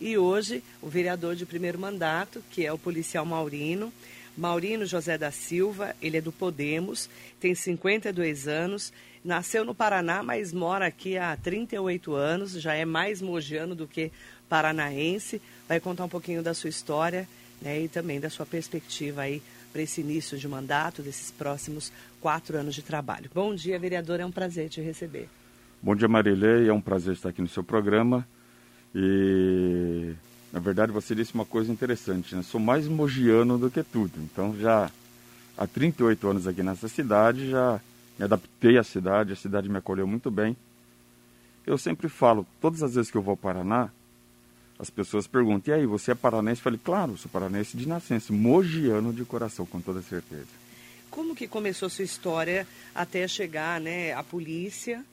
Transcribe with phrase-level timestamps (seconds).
[0.00, 3.92] E hoje, o vereador de primeiro mandato, que é o policial Maurino,
[4.36, 8.92] Maurino José da Silva, ele é do Podemos, tem 52 anos,
[9.22, 14.10] nasceu no Paraná, mas mora aqui há 38 anos, já é mais mogiano do que
[14.48, 15.42] paranaense.
[15.68, 17.28] Vai contar um pouquinho da sua história
[17.60, 22.56] né, e também da sua perspectiva aí para esse início de mandato, desses próximos quatro
[22.56, 23.30] anos de trabalho.
[23.34, 25.28] Bom dia, vereador, é um prazer te receber.
[25.82, 28.26] Bom dia, Marilei, é um prazer estar aqui no seu programa.
[28.94, 30.14] E
[30.52, 32.42] na verdade, você disse uma coisa interessante, né?
[32.42, 34.12] Sou mais mogiano do que tudo.
[34.18, 34.90] Então, já
[35.56, 37.80] há 38 anos aqui nessa cidade, já
[38.18, 40.56] me adaptei à cidade, a cidade me acolheu muito bem.
[41.64, 43.90] Eu sempre falo, todas as vezes que eu vou ao Paraná,
[44.76, 46.60] as pessoas perguntam, e aí, você é paranense?
[46.60, 50.48] Eu falei, claro, sou paranense de nascença, mogiano de coração, com toda certeza.
[51.10, 55.04] Como que começou a sua história até chegar né, à polícia?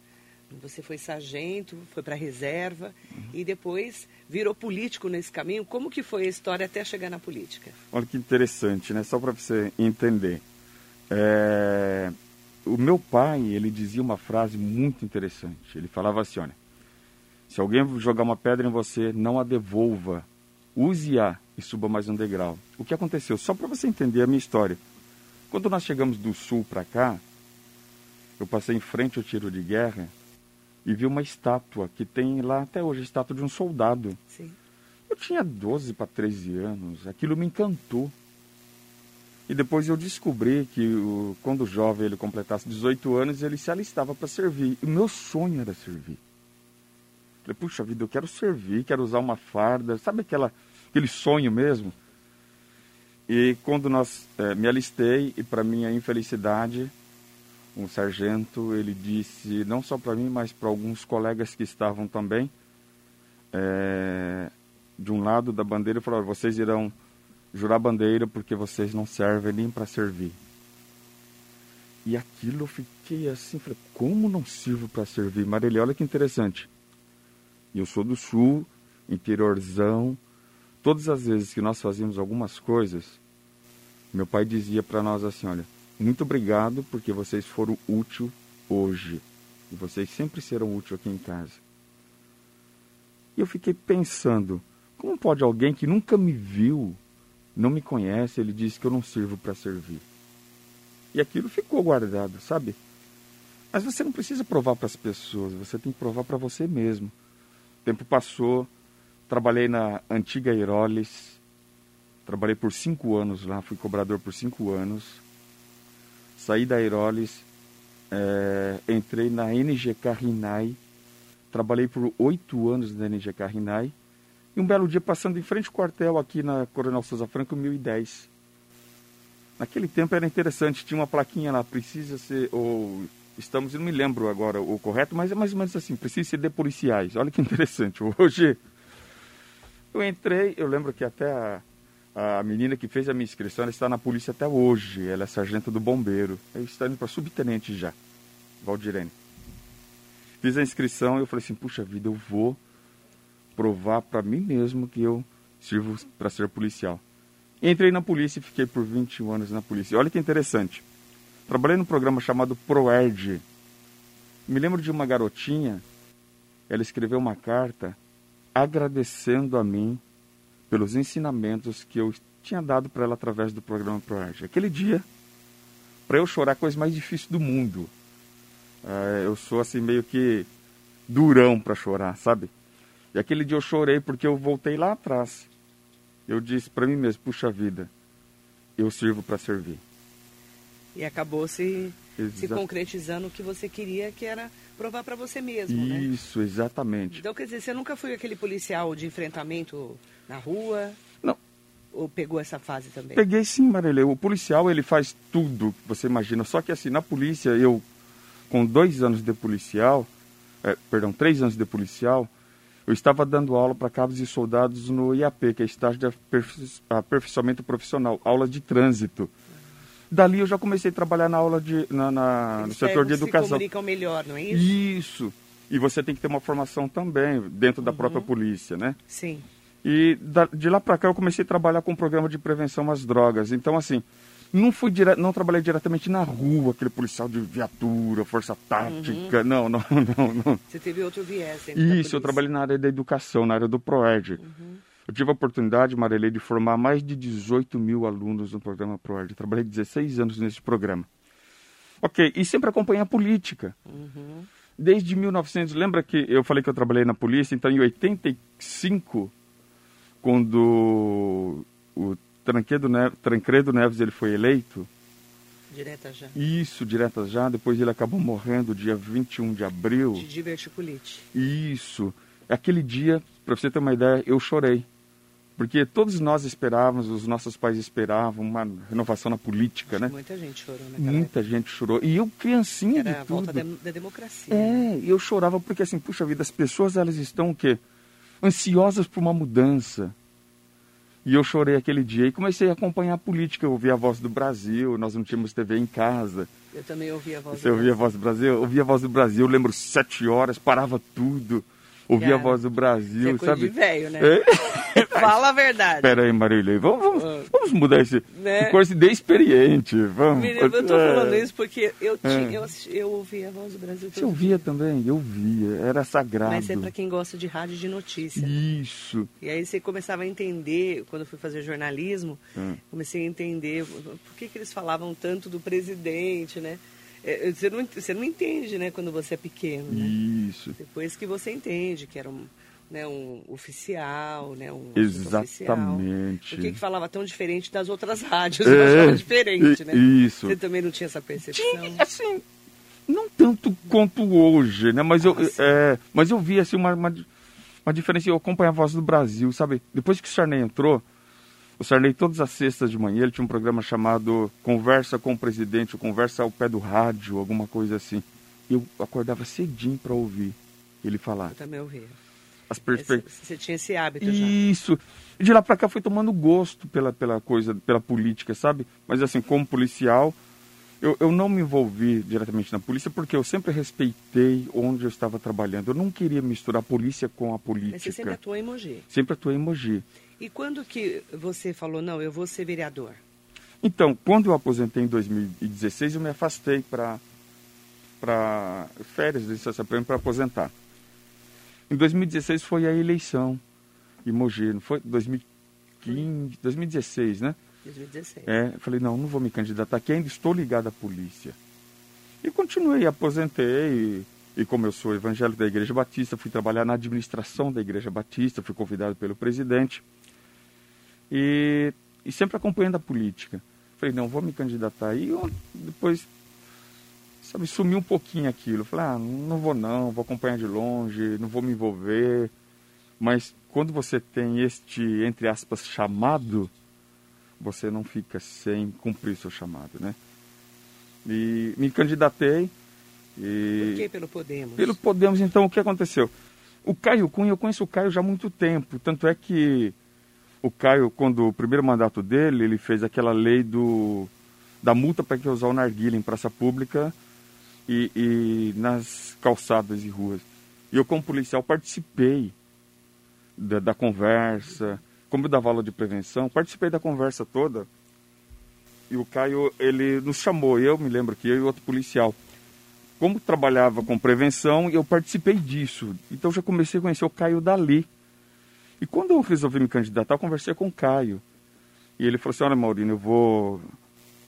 [0.61, 3.23] Você foi sargento, foi para a reserva uhum.
[3.33, 5.65] e depois virou político nesse caminho.
[5.65, 7.71] Como que foi a história até chegar na política?
[7.91, 9.03] Olha que interessante, né?
[9.03, 10.41] Só para você entender.
[11.09, 12.11] É...
[12.65, 15.77] O meu pai, ele dizia uma frase muito interessante.
[15.77, 16.55] Ele falava assim, olha,
[17.47, 20.25] se alguém jogar uma pedra em você, não a devolva.
[20.75, 22.57] Use-a e suba mais um degrau.
[22.77, 23.37] O que aconteceu?
[23.37, 24.77] Só para você entender a minha história.
[25.49, 27.17] Quando nós chegamos do sul para cá,
[28.39, 30.07] eu passei em frente ao tiro de guerra
[30.87, 34.17] e vi uma estátua que tem lá até hoje, a estátua de um soldado.
[34.25, 34.49] Sim.
[35.09, 38.09] Eu tinha 12 para 13 anos, aquilo me encantou.
[39.49, 43.69] E depois eu descobri que o, quando o jovem ele completasse 18 anos, ele se
[43.69, 44.77] alistava para servir.
[44.81, 46.17] E o meu sonho era servir.
[47.43, 50.53] Falei, puxa vida, eu quero servir, quero usar uma farda, sabe aquela,
[50.89, 51.91] aquele sonho mesmo?
[53.27, 56.89] E quando nós é, me alistei, e para minha infelicidade,
[57.77, 62.49] um sargento, ele disse, não só para mim, mas para alguns colegas que estavam também,
[63.53, 64.49] é,
[64.97, 66.91] de um lado da bandeira, falou, vocês irão
[67.53, 70.31] jurar bandeira porque vocês não servem nem para servir.
[72.03, 75.45] E aquilo eu fiquei assim, falei, como não sirvo para servir?
[75.45, 76.67] Marília, olha que interessante.
[77.75, 78.65] Eu sou do sul,
[79.07, 80.17] interiorzão.
[80.81, 83.05] Todas as vezes que nós fazíamos algumas coisas,
[84.13, 85.65] meu pai dizia para nós assim, olha,
[86.03, 88.31] muito obrigado porque vocês foram útil
[88.69, 89.21] hoje.
[89.71, 91.53] E vocês sempre serão úteis aqui em casa.
[93.35, 94.61] E eu fiquei pensando,
[94.97, 96.95] como pode alguém que nunca me viu,
[97.55, 99.99] não me conhece, ele diz que eu não sirvo para servir?
[101.13, 102.75] E aquilo ficou guardado, sabe?
[103.71, 107.07] Mas você não precisa provar para as pessoas, você tem que provar para você mesmo.
[107.81, 108.67] O tempo passou,
[109.27, 111.39] trabalhei na antiga Aerolis,
[112.25, 115.03] trabalhei por cinco anos lá, fui cobrador por cinco anos
[116.37, 117.43] saí da Aerolis,
[118.11, 120.75] é, entrei na NGK Rinai,
[121.51, 123.91] trabalhei por oito anos na NGK Rinai,
[124.55, 128.29] e um belo dia passando em frente ao quartel aqui na Coronel Souza Franco, 1010.
[129.59, 133.05] Naquele tempo era interessante, tinha uma plaquinha lá, precisa ser, ou
[133.37, 136.29] estamos, eu não me lembro agora o correto, mas é mais ou menos assim, precisa
[136.29, 137.15] ser de policiais.
[137.15, 138.01] Olha que interessante.
[138.17, 138.57] Hoje
[139.93, 141.61] eu entrei, eu lembro que até a,
[142.19, 145.07] a menina que fez a minha inscrição, ela está na polícia até hoje.
[145.07, 146.39] Ela é sargento do bombeiro.
[146.55, 147.93] Eu está indo para subtenente já,
[148.65, 149.11] Valdirene.
[150.41, 152.57] Fiz a inscrição e eu falei assim, puxa vida, eu vou
[153.55, 155.23] provar para mim mesmo que eu
[155.61, 156.99] sirvo para ser policial.
[157.61, 159.97] Entrei na polícia e fiquei por 21 anos na polícia.
[159.97, 160.83] Olha que interessante.
[161.47, 163.39] Trabalhei num programa chamado ProERD.
[164.47, 165.83] Me lembro de uma garotinha,
[166.67, 167.95] ela escreveu uma carta
[168.55, 169.99] agradecendo a mim
[170.69, 172.13] pelos ensinamentos que eu
[172.43, 174.45] tinha dado para ela através do programa ProArte.
[174.45, 175.03] Aquele dia,
[176.07, 177.89] para eu chorar, a coisa mais difícil do mundo.
[178.83, 180.45] Uh, eu sou assim meio que
[181.07, 182.49] durão para chorar, sabe?
[183.13, 185.47] E aquele dia eu chorei porque eu voltei lá atrás.
[186.27, 187.89] Eu disse para mim mesmo, puxa vida,
[188.77, 189.79] eu sirvo para servir.
[190.95, 191.93] E acabou se,
[192.35, 195.99] se concretizando o que você queria, que era provar para você mesmo, né?
[195.99, 196.45] Isso, né?
[196.45, 197.19] exatamente.
[197.19, 200.91] Então, quer dizer, você nunca foi aquele policial de enfrentamento na rua?
[201.21, 201.37] Não.
[201.93, 203.15] Ou pegou essa fase também?
[203.15, 204.03] Peguei sim, Marilê.
[204.03, 206.43] O policial, ele faz tudo que você imagina.
[206.43, 207.81] Só que assim, na polícia, eu,
[208.49, 210.05] com dois anos de policial,
[210.63, 212.27] é, perdão, três anos de policial,
[212.85, 216.07] eu estava dando aula para cabos e soldados no IAP, que é estágio de
[216.89, 219.29] aperfeiçoamento profissional, aula de trânsito.
[220.09, 223.47] Dali eu já comecei a trabalhar na aula de, na, na no setor de educação.
[223.47, 224.63] Se comunicam melhor, não é isso?
[224.63, 225.33] Isso.
[225.69, 227.97] E você tem que ter uma formação também dentro da uhum.
[227.97, 228.95] própria polícia, né?
[229.05, 229.41] Sim.
[229.89, 230.19] E
[230.53, 233.53] de lá para cá eu comecei a trabalhar com um programa de prevenção às drogas.
[233.53, 234.03] Então, assim,
[234.51, 235.15] não fui dire...
[235.15, 239.37] não trabalhei diretamente na rua, aquele policial de viatura, força tática.
[239.37, 239.43] Uhum.
[239.45, 239.79] Não, não,
[240.17, 240.59] não, não.
[240.67, 241.69] Você teve outro viés.
[241.69, 244.31] Isso, eu trabalhei na área da educação, na área do PROERD.
[244.33, 244.75] Uhum.
[245.07, 249.33] Eu tive a oportunidade, Marilei, de formar mais de 18 mil alunos no programa ProErd.
[249.35, 251.05] Trabalhei 16 anos nesse programa.
[252.01, 253.73] Ok, e sempre acompanhei a política.
[253.85, 254.43] Uhum.
[254.77, 257.55] Desde 1900, lembra que eu falei que eu trabalhei na polícia?
[257.55, 259.31] Então, em 85,
[260.27, 261.63] quando
[261.95, 264.85] o Tranquedo Neves, Tancredo Neves ele foi eleito.
[265.73, 266.27] Direta já.
[266.35, 267.47] Isso, direta já.
[267.47, 270.11] Depois ele acabou morrendo dia 21 de abril.
[270.11, 271.21] De diverticulite.
[271.33, 272.13] Isso.
[272.49, 274.83] Aquele dia, para você ter uma ideia, eu chorei.
[275.55, 280.09] Porque todos nós esperávamos, os nossos pais esperavam uma renovação na política, né?
[280.09, 281.11] Muita gente chorou, né?
[281.11, 281.99] Muita gente chorou.
[282.03, 283.27] E eu, criancinha Era de a tudo.
[283.45, 284.53] volta da, da democracia.
[284.53, 285.01] É, né?
[285.05, 287.79] eu chorava porque assim, puxa vida, as pessoas elas estão o quê?
[288.41, 290.13] Ansiosas por uma mudança.
[291.25, 293.65] E eu chorei aquele dia e comecei a acompanhar a política.
[293.65, 296.47] Eu ouvia a voz do Brasil, nós não tínhamos TV em casa.
[296.73, 298.53] Eu também ouvi a voz Você do ouvia a voz do Brasil?
[298.53, 301.63] Eu ouvia a voz do Brasil, eu lembro sete horas, parava tudo.
[302.07, 303.61] Ouvia a voz do Brasil, Isso é coisa sabe?
[303.67, 304.19] de velho, né?
[304.23, 304.43] É?
[305.19, 306.01] Fala a verdade.
[306.01, 307.43] Pera aí, Marília, vamos, vamos, Ah.
[307.51, 308.21] vamos mudar esse.
[308.37, 308.65] Né?
[308.65, 309.95] Coisa de experiente.
[310.07, 310.41] Vamos.
[310.43, 311.13] Menino, eu tô É.
[311.15, 312.29] falando isso porque eu, É.
[312.29, 315.03] tinha, eu, assisti, eu ouvi a voz do Brasil Você ouvia também?
[315.05, 316.51] Eu via, era sagrado.
[316.53, 318.45] Mas é pra quem gosta de rádio de notícia.
[318.45, 319.27] Isso.
[319.41, 322.75] E aí você começava a entender, quando eu fui fazer jornalismo, Hum.
[322.89, 326.77] comecei a entender por que, que eles falavam tanto do presidente, né?
[327.23, 330.05] É, Você não, você não entende, né, quando você é pequeno, né?
[330.49, 330.73] Isso.
[330.77, 332.45] Depois que você entende que era um,
[332.89, 334.91] né, um oficial, né, um.
[334.95, 336.55] Exatamente.
[336.55, 338.67] Por que, que falava tão diferente das outras rádios?
[338.67, 339.93] É, diferente, né?
[339.95, 340.47] isso.
[340.47, 341.65] Você também não tinha essa percepção?
[341.65, 342.41] Tinha, assim,
[343.07, 345.03] não tanto quanto hoje, né?
[345.03, 345.51] Mas eu, Ah, sim.
[345.59, 347.13] é, mas eu vi assim uma, uma,
[347.85, 348.29] uma diferença.
[348.29, 349.81] Eu acompanho a Voz do Brasil, sabe?
[349.93, 351.01] Depois que o Sarney entrou,
[351.79, 355.37] o Sarney todas as sextas de manhã ele tinha um programa chamado Conversa com o
[355.37, 358.23] Presidente, ou Conversa ao pé do rádio, alguma coisa assim.
[358.69, 360.53] Eu acordava cedinho para ouvir
[361.05, 361.49] ele falar.
[361.51, 362.01] Eu também ouvi.
[362.69, 363.33] As perspectivas.
[363.43, 364.45] Você tinha esse hábito já.
[364.45, 364.99] Isso.
[365.39, 368.85] E de lá pra cá fui tomando gosto pela, pela coisa, pela política, sabe?
[369.07, 370.33] Mas assim, como policial,
[371.01, 375.37] eu, eu não me envolvi diretamente na polícia porque eu sempre respeitei onde eu estava
[375.37, 375.89] trabalhando.
[375.89, 377.99] Eu não queria misturar a polícia com a Mas política.
[377.99, 379.03] você sempre atuou em Mogi.
[379.07, 380.03] Sempre atuei em Mogi.
[380.39, 383.11] E quando que você falou, não, eu vou ser vereador?
[383.81, 387.19] Então, quando eu aposentei em 2016, eu me afastei para
[388.19, 390.71] para férias de licença para aposentar.
[391.89, 393.59] Em 2016 foi a eleição
[394.25, 394.99] em Mogi, não foi?
[395.03, 397.55] 2015, 2016, né?
[397.85, 398.47] 2016.
[398.47, 401.53] É, falei, não, não vou me candidatar aqui, ainda estou ligado à polícia.
[402.43, 404.25] E continuei, aposentei,
[404.55, 408.11] e, e como eu sou evangélico da Igreja Batista, fui trabalhar na administração da Igreja
[408.11, 410.03] Batista, fui convidado pelo presidente,
[411.31, 411.93] e,
[412.25, 413.61] e sempre acompanhando a política.
[413.97, 415.15] Falei, não, vou me candidatar.
[415.15, 416.27] E eu, depois,
[417.47, 418.83] sabe, sumiu um pouquinho aquilo.
[418.83, 422.49] Falei, ah, não vou não, vou acompanhar de longe, não vou me envolver.
[423.19, 426.69] Mas quando você tem este, entre aspas, chamado,
[427.59, 430.13] você não fica sem cumprir seu chamado, né?
[431.25, 432.69] E me candidatei.
[433.37, 433.89] E...
[433.89, 434.75] Por que pelo Podemos?
[434.75, 436.29] Pelo Podemos, então, o que aconteceu?
[436.83, 438.99] O Caio Cunha, eu conheço o Caio já há muito tempo.
[438.99, 439.93] Tanto é que
[440.61, 444.27] o Caio, quando o primeiro mandato dele, ele fez aquela lei do,
[444.81, 447.13] da multa para quem usar o narguilha em praça pública
[447.87, 450.41] e, e nas calçadas e ruas.
[450.91, 452.51] E eu, como policial, participei
[453.57, 454.99] da, da conversa.
[455.29, 457.87] Como eu dava aula de prevenção, participei da conversa toda.
[459.09, 462.33] E o Caio, ele nos chamou, eu me lembro que eu e outro policial
[463.19, 466.15] como trabalhava com prevenção, eu participei disso.
[466.31, 468.05] Então já comecei a conhecer o Caio dali.
[469.01, 471.41] E quando eu resolvi me candidatar, eu conversei com o Caio.
[472.19, 473.81] E ele falou assim, olha Maurino, eu vou,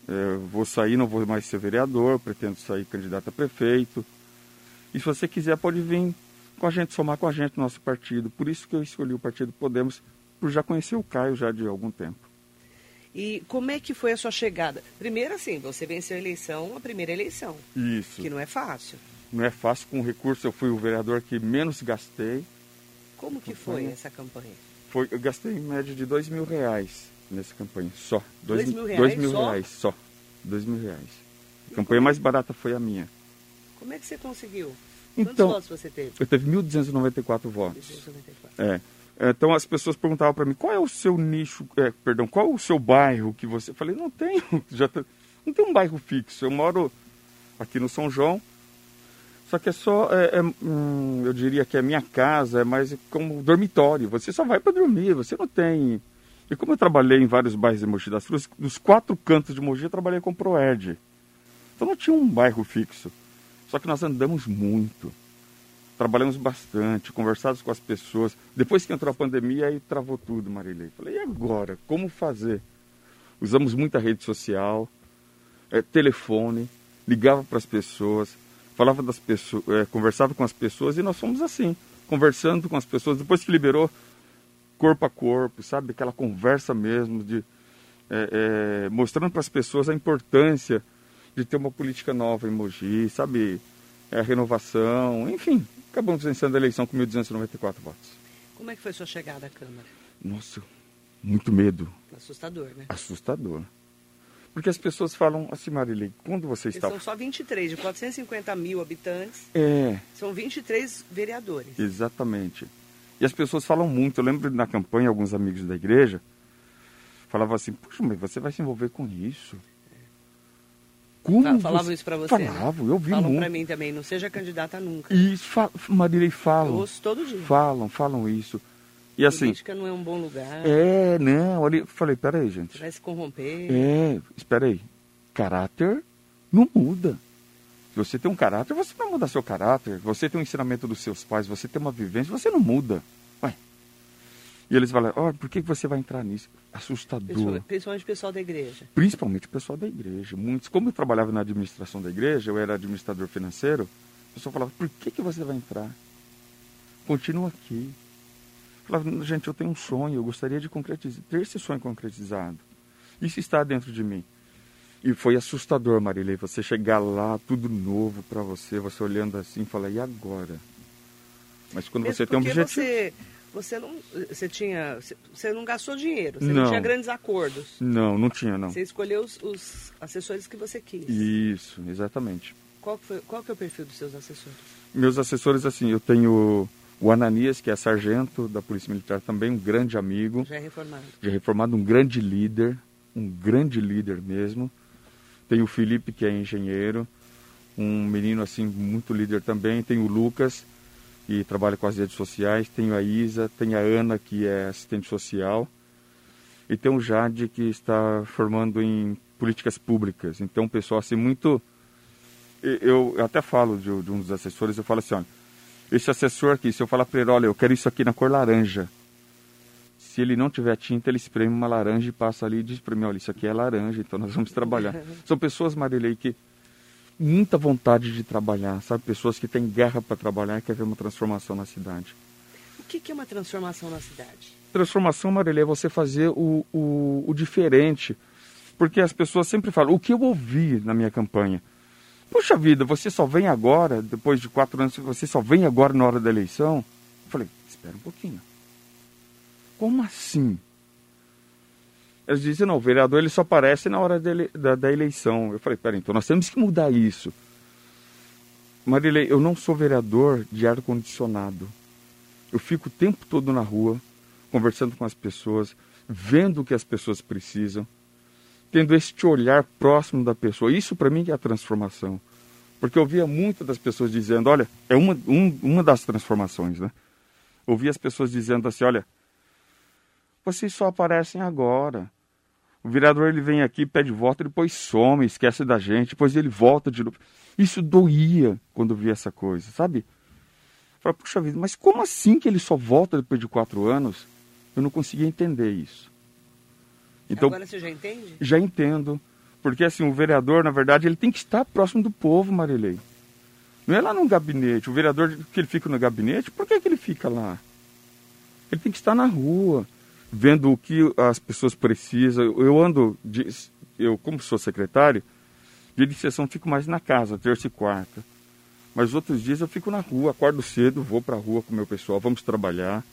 [0.09, 4.03] é, vou sair, não vou mais ser vereador, pretendo sair candidato a prefeito.
[4.91, 6.15] E se você quiser, pode vir
[6.57, 8.29] com a gente, somar com a gente no nosso partido.
[8.31, 10.01] Por isso que eu escolhi o Partido Podemos,
[10.39, 12.17] por já conhecer o Caio já de algum tempo.
[13.13, 14.83] E como é que foi a sua chegada?
[14.97, 18.21] Primeiro, assim, você venceu a eleição, a primeira eleição, Isso.
[18.21, 18.97] que não é fácil.
[19.31, 22.43] Não é fácil com recurso, eu fui o vereador que menos gastei.
[23.15, 24.53] Como que foi essa campanha?
[24.89, 28.21] Foi, eu gastei em média de dois mil reais nessa campanha, só.
[28.43, 29.49] Dois mil reais dois mil só?
[29.51, 29.93] reais, só.
[30.43, 31.09] Dois mil reais.
[31.71, 33.07] A campanha mais barata foi a minha.
[33.79, 34.71] Como é que você conseguiu?
[35.17, 36.11] Então- Quantos votos você teve?
[36.19, 37.87] Eu teve 1.294 votos.
[37.87, 38.63] 294.
[38.63, 38.81] É.
[39.31, 42.53] Então as pessoas perguntavam para mim, qual é o seu nicho, é, perdão, qual é
[42.53, 43.71] o seu bairro que você...
[43.71, 45.03] Eu falei, não tenho, já tá-
[45.45, 46.45] não tem um bairro fixo.
[46.45, 46.89] Eu moro
[47.59, 48.41] aqui no São João,
[49.49, 52.95] só que é só, é, é, hum, eu diria que a minha casa é mais
[53.09, 54.07] como dormitório.
[54.07, 56.01] Você só vai para dormir, você não tem...
[56.49, 59.61] E como eu trabalhei em vários bairros de Mogi das Cruzes, dos quatro cantos de
[59.61, 60.97] Mogi eu trabalhei com Proerd.
[61.75, 63.11] Então não tinha um bairro fixo.
[63.69, 65.11] Só que nós andamos muito.
[65.97, 68.35] trabalhamos bastante, conversamos com as pessoas.
[68.55, 70.89] Depois que entrou a pandemia, aí travou tudo, Marilei.
[70.97, 71.77] Falei, e agora?
[71.85, 72.61] Como fazer?
[73.41, 74.87] Usamos muita rede social,
[75.69, 76.69] é, telefone,
[77.07, 78.35] ligava para as pessoas,
[78.75, 81.75] falava das pessoas, é, conversava com as pessoas e nós fomos assim,
[82.07, 83.17] conversando com as pessoas.
[83.17, 83.89] Depois que liberou,
[84.79, 85.91] corpo a corpo, sabe?
[85.91, 87.43] Aquela conversa mesmo, de
[88.09, 90.81] é, é mostrando para as pessoas a importância
[91.35, 93.61] de ter uma política nova em Mogi, sabe?
[94.11, 95.67] É, a renovação, enfim.
[95.91, 98.09] Acabamos vencendo a eleição com 1.294 votos.
[98.55, 99.87] Como é que foi sua chegada à Câmara?
[100.23, 100.61] Nossa,
[101.21, 101.91] muito medo.
[102.15, 102.85] Assustador, né?
[102.89, 103.61] Assustador.
[104.53, 106.89] Porque as pessoas falam assim, Marilei, quando você está...
[106.89, 109.99] São só 23, de 450 mil habitantes, é.
[110.15, 111.77] são 23 vereadores.
[111.77, 112.67] Exatamente.
[113.19, 114.19] E as pessoas falam muito.
[114.19, 116.21] Eu lembro na campanha, alguns amigos da igreja
[117.29, 119.55] falavam assim, puxa, mas você vai se envolver com isso?
[121.21, 122.29] Como Falavam isso para você?
[122.29, 122.91] Falavam, né?
[122.91, 123.39] eu vi falam muito.
[123.39, 125.13] para mim também, não seja candidata nunca.
[125.13, 126.73] Isso, fa Marilei, falam.
[126.73, 127.39] Eu ouço todo dia.
[127.41, 128.59] Falam, falam isso.
[129.17, 129.47] E assim.
[129.47, 130.65] Política não é um bom lugar.
[130.65, 131.67] É, não.
[131.69, 132.73] Eu falei, peraí, gente.
[132.73, 133.67] Você vai se corromper.
[133.69, 134.81] É, espera aí.
[135.33, 136.03] Caráter
[136.51, 137.17] não muda.
[137.95, 139.97] Você tem um caráter, você não muda seu caráter.
[139.99, 143.03] Você tem um ensinamento dos seus pais, você tem uma vivência, você não muda.
[143.41, 143.53] Ué.
[144.69, 146.49] E eles falam, ó, oh, por que você vai entrar nisso?
[146.71, 147.61] Assustador.
[147.61, 148.87] Principalmente o pessoal da igreja.
[148.93, 150.37] Principalmente o pessoal da igreja.
[150.37, 153.89] Muitos, como eu trabalhava na administração da igreja, eu era administrador financeiro,
[154.31, 155.89] o pessoal falava, por que, que você vai entrar?
[157.07, 157.89] Continua aqui.
[158.85, 162.57] Falava, gente, eu tenho um sonho, eu gostaria de concretizar, ter esse sonho concretizado.
[163.19, 164.23] Isso está dentro de mim.
[165.03, 169.65] E foi assustador, Marilei, você chegar lá, tudo novo para você, você olhando assim e
[169.65, 170.57] falar, e agora?
[171.73, 172.67] Mas quando Mesmo você tem um objetivo...
[172.67, 173.13] Você,
[173.53, 173.95] você não,
[174.27, 174.99] você tinha,
[175.33, 176.63] você não gastou dinheiro, você não.
[176.63, 177.75] não tinha grandes acordos.
[177.79, 178.69] Não, não tinha, não.
[178.69, 181.07] Você escolheu os, os assessores que você quis.
[181.07, 182.53] Isso, exatamente.
[182.81, 184.57] Qual, foi, qual que é o perfil dos seus assessores?
[184.93, 186.67] Meus assessores, assim, eu tenho
[186.99, 190.45] o Ananias, que é sargento da Polícia Militar também, um grande amigo.
[190.45, 191.03] Já é reformado.
[191.21, 192.77] Já é reformado, um grande líder,
[193.15, 194.69] um grande líder mesmo.
[195.49, 197.07] Tem o Felipe, que é engenheiro,
[197.75, 199.81] um menino assim muito líder também.
[199.81, 200.63] Tem o Lucas,
[201.25, 202.69] que trabalha com as redes sociais.
[202.69, 205.67] Tem a Isa, tem a Ana, que é assistente social.
[206.69, 210.39] E tem o Jade, que está formando em políticas públicas.
[210.39, 211.59] Então, o pessoal assim muito...
[212.61, 215.25] Eu, até falo de um dos assessores, eu falo assim, olha,
[215.91, 218.29] esse assessor aqui, se eu falar para ele, olha, eu quero isso aqui na cor
[218.29, 218.87] laranja.
[220.19, 222.93] Se ele não tiver tinta, ele espreme uma laranja e passa ali e diz para
[222.93, 224.93] mim, olha, isso aqui é laranja, então nós vamos trabalhar.
[225.23, 226.35] São pessoas, Marilei, que
[227.17, 229.01] muita vontade de trabalhar, sabe?
[229.01, 232.13] Pessoas que têm guerra para trabalhar e querem ver uma transformação na cidade.
[232.77, 234.53] O que, que é uma transformação na cidade?
[234.73, 238.13] Transformação, Marilei, é você fazer o, o, o diferente.
[238.77, 241.63] Porque as pessoas sempre falam, o que eu ouvi na minha campanha?
[242.29, 246.05] Puxa vida, você só vem agora, depois de quatro anos, você só vem agora na
[246.05, 246.83] hora da eleição?
[247.25, 248.48] Eu falei, espera um pouquinho.
[249.79, 250.59] Como assim?
[252.27, 255.51] Eles dizem, não, o vereador ele só aparece na hora dele, da, da eleição.
[255.51, 257.33] Eu falei, pera, então nós temos que mudar isso.
[258.85, 261.67] Marilei, eu não sou vereador de ar-condicionado.
[262.53, 263.99] Eu fico o tempo todo na rua,
[264.51, 265.75] conversando com as pessoas,
[266.07, 267.87] vendo o que as pessoas precisam
[268.71, 270.71] tendo este olhar próximo da pessoa.
[270.71, 272.19] Isso para mim é a transformação.
[272.79, 276.91] Porque eu via muitas das pessoas dizendo, olha, é uma, um, uma das transformações, né?
[277.67, 279.05] Ouvi as pessoas dizendo assim, olha,
[280.43, 282.11] vocês só aparecem agora.
[282.83, 286.89] O vereador ele vem aqui, pede voto, depois some, esquece da gente, depois ele volta
[286.89, 287.17] de novo.
[287.57, 290.05] Isso doía quando eu vi essa coisa, sabe?
[291.01, 294.25] Falei, puxa vida, mas como assim que ele só volta depois de quatro anos?
[294.75, 296.11] Eu não conseguia entender isso.
[297.29, 298.35] Então, Agora você já entende?
[298.39, 299.19] Já entendo.
[299.61, 302.97] Porque assim, o vereador, na verdade, ele tem que estar próximo do povo, Marilei.
[303.85, 304.89] Não é lá no gabinete.
[304.89, 307.57] O vereador que ele fica no gabinete, por que, que ele fica lá?
[308.71, 309.85] Ele tem que estar na rua,
[310.31, 312.43] vendo o que as pessoas precisam.
[312.59, 313.47] Eu ando, de,
[313.97, 315.23] eu como sou secretário,
[315.95, 318.23] dia de sessão fico mais na casa, terça e quarta.
[318.95, 321.75] Mas outros dias eu fico na rua, acordo cedo, vou para a rua com o
[321.75, 323.03] meu pessoal, vamos trabalhar.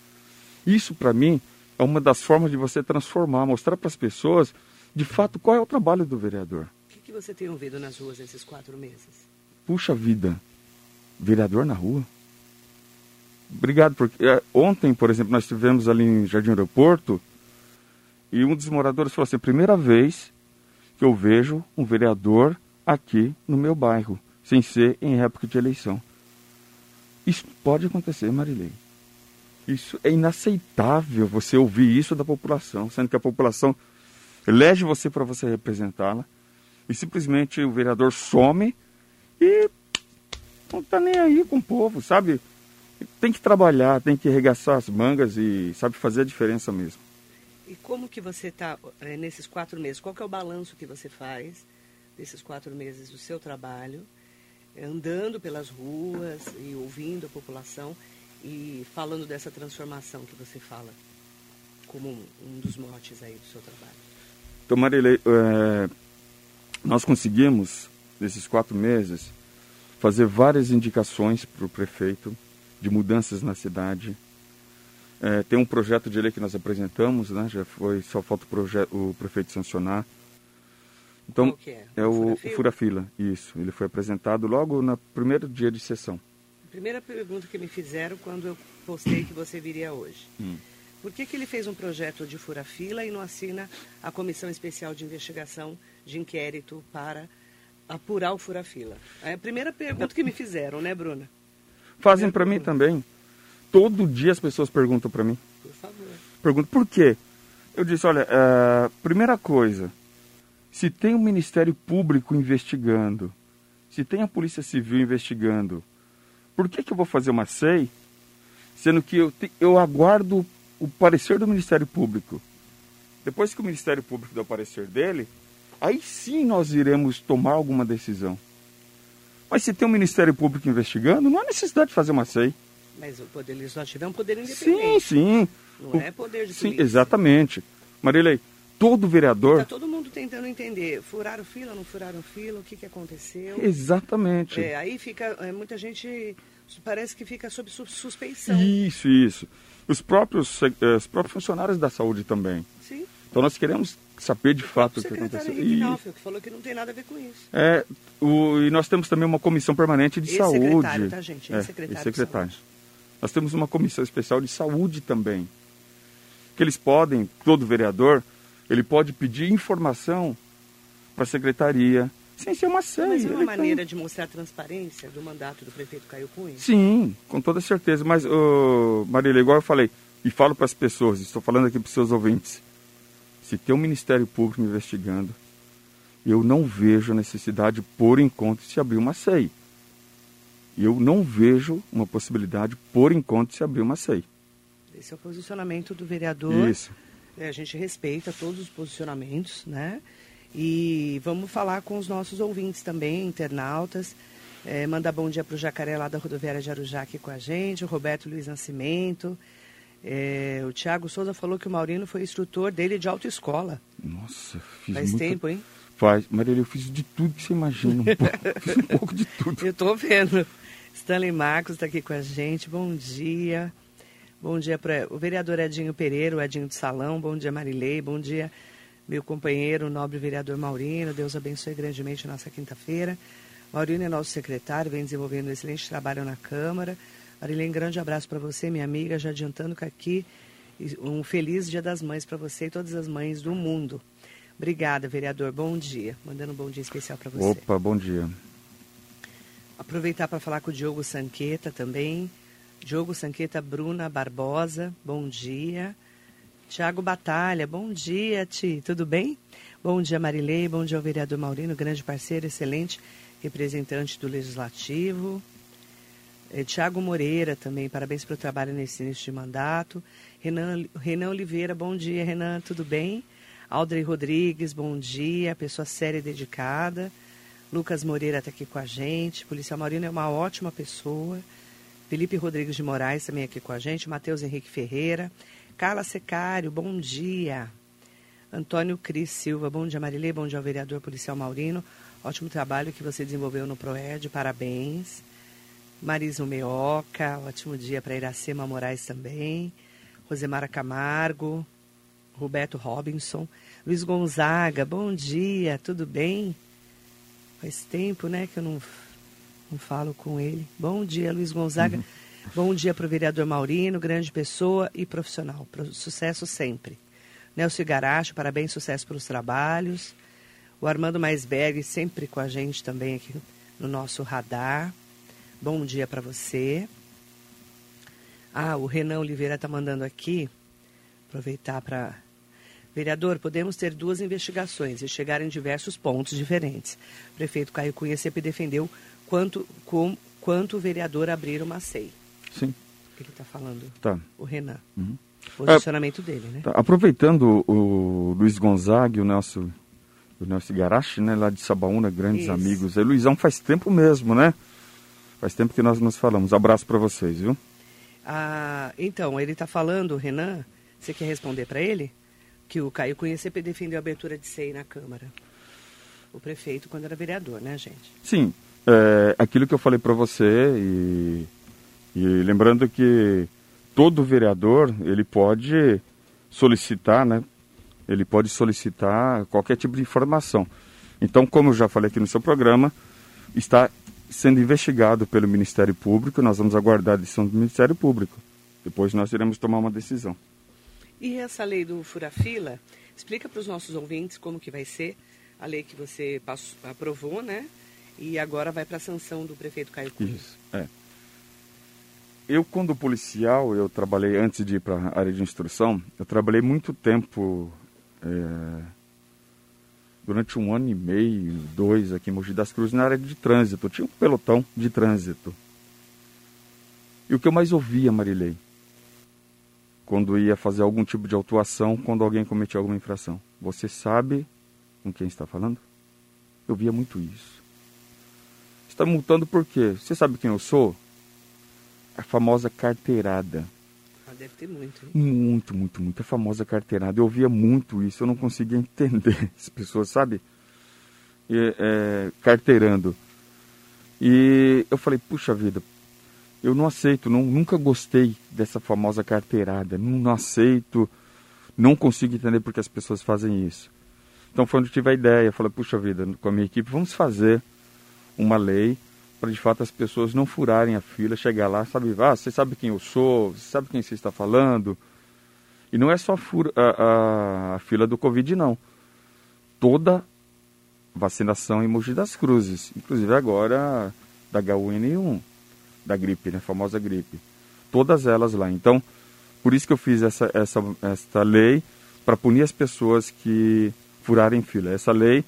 [0.66, 1.40] Isso para mim
[1.78, 4.54] é uma das formas de você transformar, mostrar para as pessoas,
[4.94, 6.68] de fato, qual é o trabalho do vereador.
[6.88, 9.26] O que, que você tem ouvido nas ruas nesses quatro meses?
[9.66, 10.40] Puxa vida,
[11.20, 12.02] vereador na rua?
[13.50, 17.20] Obrigado, porque é, ontem, por exemplo, nós estivemos ali em Jardim Aeroporto
[18.32, 20.32] e um dos moradores falou assim, primeira vez
[20.98, 26.00] que eu vejo um vereador aqui no meu bairro, sem ser em época de eleição.
[27.26, 28.72] Isso pode acontecer, Marilei.
[29.66, 33.74] Isso é inaceitável você ouvir isso da população, sendo que a população
[34.46, 36.24] elege você para você representá-la
[36.88, 38.74] e simplesmente o vereador some
[39.40, 39.68] e
[40.72, 42.40] não está nem aí com o povo, sabe?
[43.20, 47.00] Tem que trabalhar, tem que arregaçar as mangas e sabe fazer a diferença mesmo.
[47.68, 50.00] E como que você está é, eh, nesses quatro meses?
[50.00, 51.64] Qual que é o balanço que você faz
[52.16, 54.06] desses quatro meses do seu trabalho,
[54.80, 57.96] andando pelas ruas e ouvindo a população
[58.44, 60.92] e falando dessa transformação que você fala
[61.86, 63.96] como um, um dos motes aí do seu trabalho?
[64.64, 65.88] Então, Marilei, é,
[66.84, 67.88] nós conseguimos,
[68.20, 69.30] nesses quatro meses,
[69.98, 72.36] fazer várias indicações para o prefeito
[72.80, 74.16] de mudanças na cidade.
[75.21, 77.49] É, tem um projeto de lei que nós apresentamos, né?
[77.49, 80.04] Já foi, só falta o, projeto, o prefeito sancionar.
[81.28, 81.85] Então, é?
[81.97, 82.06] é?
[82.06, 83.59] o, o Fura-Fila, isso.
[83.59, 86.21] Ele foi apresentado logo no primeiro dia de sessão.
[86.71, 90.28] Primeira pergunta que me fizeram quando eu postei que você viria hoje.
[90.40, 90.56] Hum.
[91.02, 93.71] Por que, que ele fez um projeto de fura-fila e não assina
[94.02, 97.28] a Comissão Especial de Investigação de Inquérito para
[97.88, 98.97] apurar o fura-fila?
[99.23, 101.28] É a primeira pergunta que me fizeram, né, Bruna?
[102.00, 103.04] Fazem para mim também.
[103.72, 105.36] Todo dia as pessoas perguntam para mim.
[106.42, 107.16] Perguntam por quê?
[107.76, 109.90] Eu disse, olha, uh, primeira coisa,
[110.72, 113.32] se tem o um Ministério Público investigando,
[113.90, 115.82] se tem a Polícia Civil investigando,
[116.54, 117.90] por que, que eu vou fazer uma SEI,
[118.76, 120.44] sendo que eu, te, eu aguardo
[120.78, 122.40] o parecer do Ministério Público?
[123.24, 125.28] Depois que o Ministério Público dá o parecer dele,
[125.80, 128.38] aí sim nós iremos tomar alguma decisão.
[129.50, 132.52] Mas se tem um Ministério Público investigando, não há necessidade de fazer uma SEI.
[132.98, 135.00] Mas o Poder Legislativo é um poder independente.
[135.00, 135.48] Sim, sim.
[135.80, 136.70] Não o, é poder de polícia.
[136.70, 137.62] Sim, exatamente.
[138.02, 138.40] Marilei,
[138.78, 139.60] todo vereador...
[139.60, 143.62] Está todo mundo tentando entender, furaram fila, não furaram fila, o que, que aconteceu.
[143.62, 144.60] Exatamente.
[144.62, 146.34] É, aí fica, é, muita gente,
[146.82, 148.60] parece que fica sob suspeição.
[148.60, 149.46] Isso, isso.
[149.86, 152.66] Os próprios, eh, os próprios funcionários da saúde também.
[152.82, 153.06] Sim.
[153.36, 155.52] Então nós queremos saber de fato o que aconteceu.
[155.52, 157.46] Henrique Naufel, que falou que não tem nada a ver com isso.
[157.52, 157.84] É,
[158.18, 160.64] o, e nós temos também uma comissão permanente de saúde.
[160.64, 161.54] Secretário, tá, gente?
[161.54, 162.02] É, secretário.
[162.02, 162.52] secretário.
[163.20, 165.46] Nós temos uma comissão especial de saúde também.
[166.56, 168.22] Que eles podem, todo vereador,
[168.70, 170.34] ele pode pedir informação
[171.14, 173.08] para a secretaria, sem ser uma série.
[173.10, 173.86] Mas é uma maneira tem...
[173.86, 176.54] de mostrar a transparência do mandato do prefeito Caio Cunha?
[176.56, 178.02] Sim, com toda certeza.
[178.02, 179.90] Mas, uh, Marília, igual eu falei,
[180.25, 182.64] e falo para as pessoas, estou falando aqui para os seus ouvintes,
[183.49, 185.32] se tem um Ministério Público investigando,
[186.26, 189.49] eu não vejo a necessidade, por enquanto, de se abrir uma SEI.
[190.76, 194.25] Eu não vejo uma possibilidade, por enquanto, de se abrir uma SEI.
[194.99, 196.69] Esse é o posicionamento do vereador.
[196.69, 196.91] Isso.
[197.39, 200.00] É, a gente respeita todos os posicionamentos, né?
[200.52, 204.17] E vamos falar com os nossos ouvintes também, internautas.
[204.65, 207.39] É, mandar bom dia para o Jacaré lá da rodoviária de Arujá aqui com a
[207.39, 209.39] gente, o Roberto Luiz Nascimento.
[210.04, 213.80] É, o Tiago Souza falou que o Maurino foi instrutor dele de autoescola.
[214.02, 215.26] Nossa, fiz Faz muita...
[215.26, 215.63] tempo, hein?
[215.97, 216.26] Faz.
[216.30, 218.02] Maria, eu fiz de tudo que você imagina.
[218.02, 219.65] Um pouco, fiz um pouco de tudo.
[219.65, 220.47] Eu estou vendo.
[220.95, 222.69] Stanley Marcos está aqui com a gente.
[222.69, 223.73] Bom dia.
[224.41, 227.21] Bom dia para o vereador Edinho Pereira, o Edinho do Salão.
[227.21, 228.02] Bom dia, Marilei.
[228.02, 228.52] Bom dia,
[229.09, 231.15] meu companheiro, o nobre vereador Maurino.
[231.15, 233.17] Deus abençoe grandemente nossa quinta-feira.
[233.73, 236.97] Maurino é nosso secretário, vem desenvolvendo um excelente trabalho na Câmara.
[237.40, 240.25] Marilene, grande abraço para você, minha amiga, já adiantando que aqui
[241.00, 244.00] um feliz Dia das Mães para você e todas as mães do mundo.
[244.58, 245.52] Obrigada, vereador.
[245.52, 246.16] Bom dia.
[246.25, 247.44] Mandando um bom dia especial para você.
[247.44, 248.28] Opa, bom dia.
[249.78, 252.30] Aproveitar para falar com o Diogo Sanqueta também.
[252.82, 255.94] Diogo Sanqueta, Bruna Barbosa, bom dia.
[256.68, 258.82] Tiago Batalha, bom dia, Ti.
[258.84, 259.36] Tudo bem?
[259.82, 260.68] Bom dia, Marilei.
[260.68, 262.99] Bom dia ao vereador Maurino, grande parceiro, excelente
[263.42, 265.42] representante do Legislativo.
[266.52, 270.02] É, Tiago Moreira também, parabéns pelo trabalho nesse início de mandato.
[270.41, 273.25] Renan, Renan Oliveira, bom dia, Renan, tudo bem?
[273.69, 277.11] Aldrey Rodrigues, bom dia, pessoa séria e dedicada.
[277.73, 279.45] Lucas Moreira está aqui com a gente.
[279.45, 281.41] Policial Maurino é uma ótima pessoa.
[282.09, 284.09] Felipe Rodrigues de Moraes também aqui com a gente.
[284.09, 285.32] Matheus Henrique Ferreira.
[285.76, 287.69] Carla Secário, bom dia.
[288.52, 291.85] Antônio Cris Silva, bom dia Marilê, bom dia ao vereador policial Maurino.
[292.23, 295.23] Ótimo trabalho que você desenvolveu no PROED, parabéns.
[296.02, 299.73] Marisa Meoca, ótimo dia para Iracema Moraes também.
[300.28, 301.65] Rosemara Camargo,
[302.35, 303.49] Roberto Robinson,
[303.87, 306.54] Luiz Gonzaga, bom dia, tudo bem?
[307.61, 308.82] Faz tempo, né, que eu não,
[309.71, 310.67] não falo com ele.
[310.78, 311.97] Bom dia, Luiz Gonzaga.
[311.97, 312.02] Uhum.
[312.54, 315.67] Bom dia para o vereador Maurino, grande pessoa e profissional.
[315.93, 316.99] Sucesso sempre.
[317.56, 320.15] Nelson Garacho, parabéns, sucesso pelos trabalhos.
[320.80, 323.35] O Armando Maisberg, sempre com a gente também aqui
[323.80, 324.93] no nosso radar.
[325.60, 326.86] Bom dia para você.
[328.52, 330.49] Ah, o Renan Oliveira está mandando aqui,
[331.28, 332.14] aproveitar para.
[332.95, 336.97] Vereador, podemos ter duas investigações e chegar em diversos pontos diferentes.
[337.32, 338.88] O prefeito Caio Cunha sempre defendeu
[339.26, 342.10] quanto, com, quanto o vereador abrir uma SEI.
[342.52, 342.75] Sim.
[343.21, 343.92] ele está falando.
[344.00, 344.19] Tá.
[344.38, 344.78] O Renan.
[344.97, 345.16] Uhum.
[345.56, 346.60] Posicionamento é, dele, né?
[346.62, 346.71] Tá.
[346.73, 349.71] Aproveitando o Luiz Gonzaga e o Nelson,
[350.40, 352.52] o Nelson Garache, né, lá de Sabaúna, grandes Isso.
[352.52, 352.97] amigos.
[352.97, 354.54] E Luizão faz tempo mesmo, né?
[355.47, 356.52] Faz tempo que nós nos falamos.
[356.52, 357.56] Abraço para vocês, viu?
[358.26, 360.65] Ah, então, ele está falando, Renan,
[360.99, 362.11] você quer responder para ele?
[362.69, 365.32] Que o Caio Cunha sempre defendeu a abertura de SEI na Câmara.
[366.32, 368.11] O prefeito, quando era vereador, né, gente?
[368.25, 368.52] Sim.
[368.89, 371.47] É, aquilo que eu falei para você e,
[372.17, 373.47] e lembrando que
[373.95, 376.00] todo vereador ele pode
[376.50, 377.41] solicitar, né?
[378.09, 380.67] Ele pode solicitar qualquer tipo de informação.
[381.21, 382.93] Então, como eu já falei aqui no seu programa,
[383.54, 383.89] está
[384.30, 386.43] sendo investigado pelo Ministério Público.
[386.43, 388.39] Nós vamos aguardar a decisão do Ministério Público.
[388.84, 390.36] Depois nós iremos tomar uma decisão.
[391.21, 392.78] E essa lei do fura-fila,
[393.17, 395.17] explica para os nossos ouvintes como que vai ser
[395.58, 397.67] a lei que você passou, aprovou, né?
[398.19, 400.32] E agora vai para a sanção do prefeito Caio Cunha.
[400.32, 400.86] Isso, é.
[402.49, 406.60] Eu, quando policial, eu trabalhei, antes de ir para a área de instrução, eu trabalhei
[406.60, 407.73] muito tempo,
[408.23, 408.82] é,
[410.26, 413.89] durante um ano e meio, dois, aqui em Mogi das Cruzes, na área de trânsito.
[413.89, 415.54] Tinha um pelotão de trânsito.
[417.28, 418.56] E o que eu mais ouvia, Marilei,
[420.04, 423.41] quando ia fazer algum tipo de autuação, quando alguém cometia alguma infração.
[423.60, 424.47] Você sabe
[425.02, 425.78] com quem está falando?
[426.69, 427.62] Eu via muito isso.
[428.89, 429.97] Está multando por quê?
[429.99, 430.97] Você sabe quem eu sou?
[432.17, 433.65] a famosa carteirada.
[434.38, 435.04] Deve ter muito.
[435.04, 435.10] Hein?
[435.14, 436.20] Muito, muito, muito.
[436.20, 437.18] A famosa carteirada.
[437.18, 440.40] Eu ouvia muito isso, eu não conseguia entender as pessoas, sabe?
[441.49, 443.14] E, é, carteirando.
[444.20, 445.82] E eu falei, puxa vida,
[446.62, 449.96] eu não aceito, não, nunca gostei dessa famosa carteirada.
[449.96, 451.08] Não, não aceito,
[451.76, 453.90] não consigo entender porque as pessoas fazem isso.
[454.52, 456.90] Então foi onde eu tive a ideia, eu falei, puxa vida, com a minha equipe,
[456.90, 457.62] vamos fazer
[458.38, 458.96] uma lei
[459.47, 462.75] para de fato as pessoas não furarem a fila, chegar lá, sabe, ah, você sabe
[462.75, 464.99] quem eu sou, você sabe quem você está falando.
[465.93, 468.76] E não é só fura, a, a, a, fila do Covid, não.
[469.78, 470.25] Toda
[471.15, 474.13] vacinação em Mogi das Cruzes, inclusive agora
[474.50, 475.41] da H1N1,
[476.04, 477.39] da gripe, né, famosa gripe.
[477.93, 478.71] Todas elas lá.
[478.71, 479.00] Então,
[479.63, 481.82] por isso que eu fiz essa, essa, essa lei
[482.25, 483.93] para punir as pessoas que
[484.25, 484.91] furarem fila.
[484.91, 485.45] Essa lei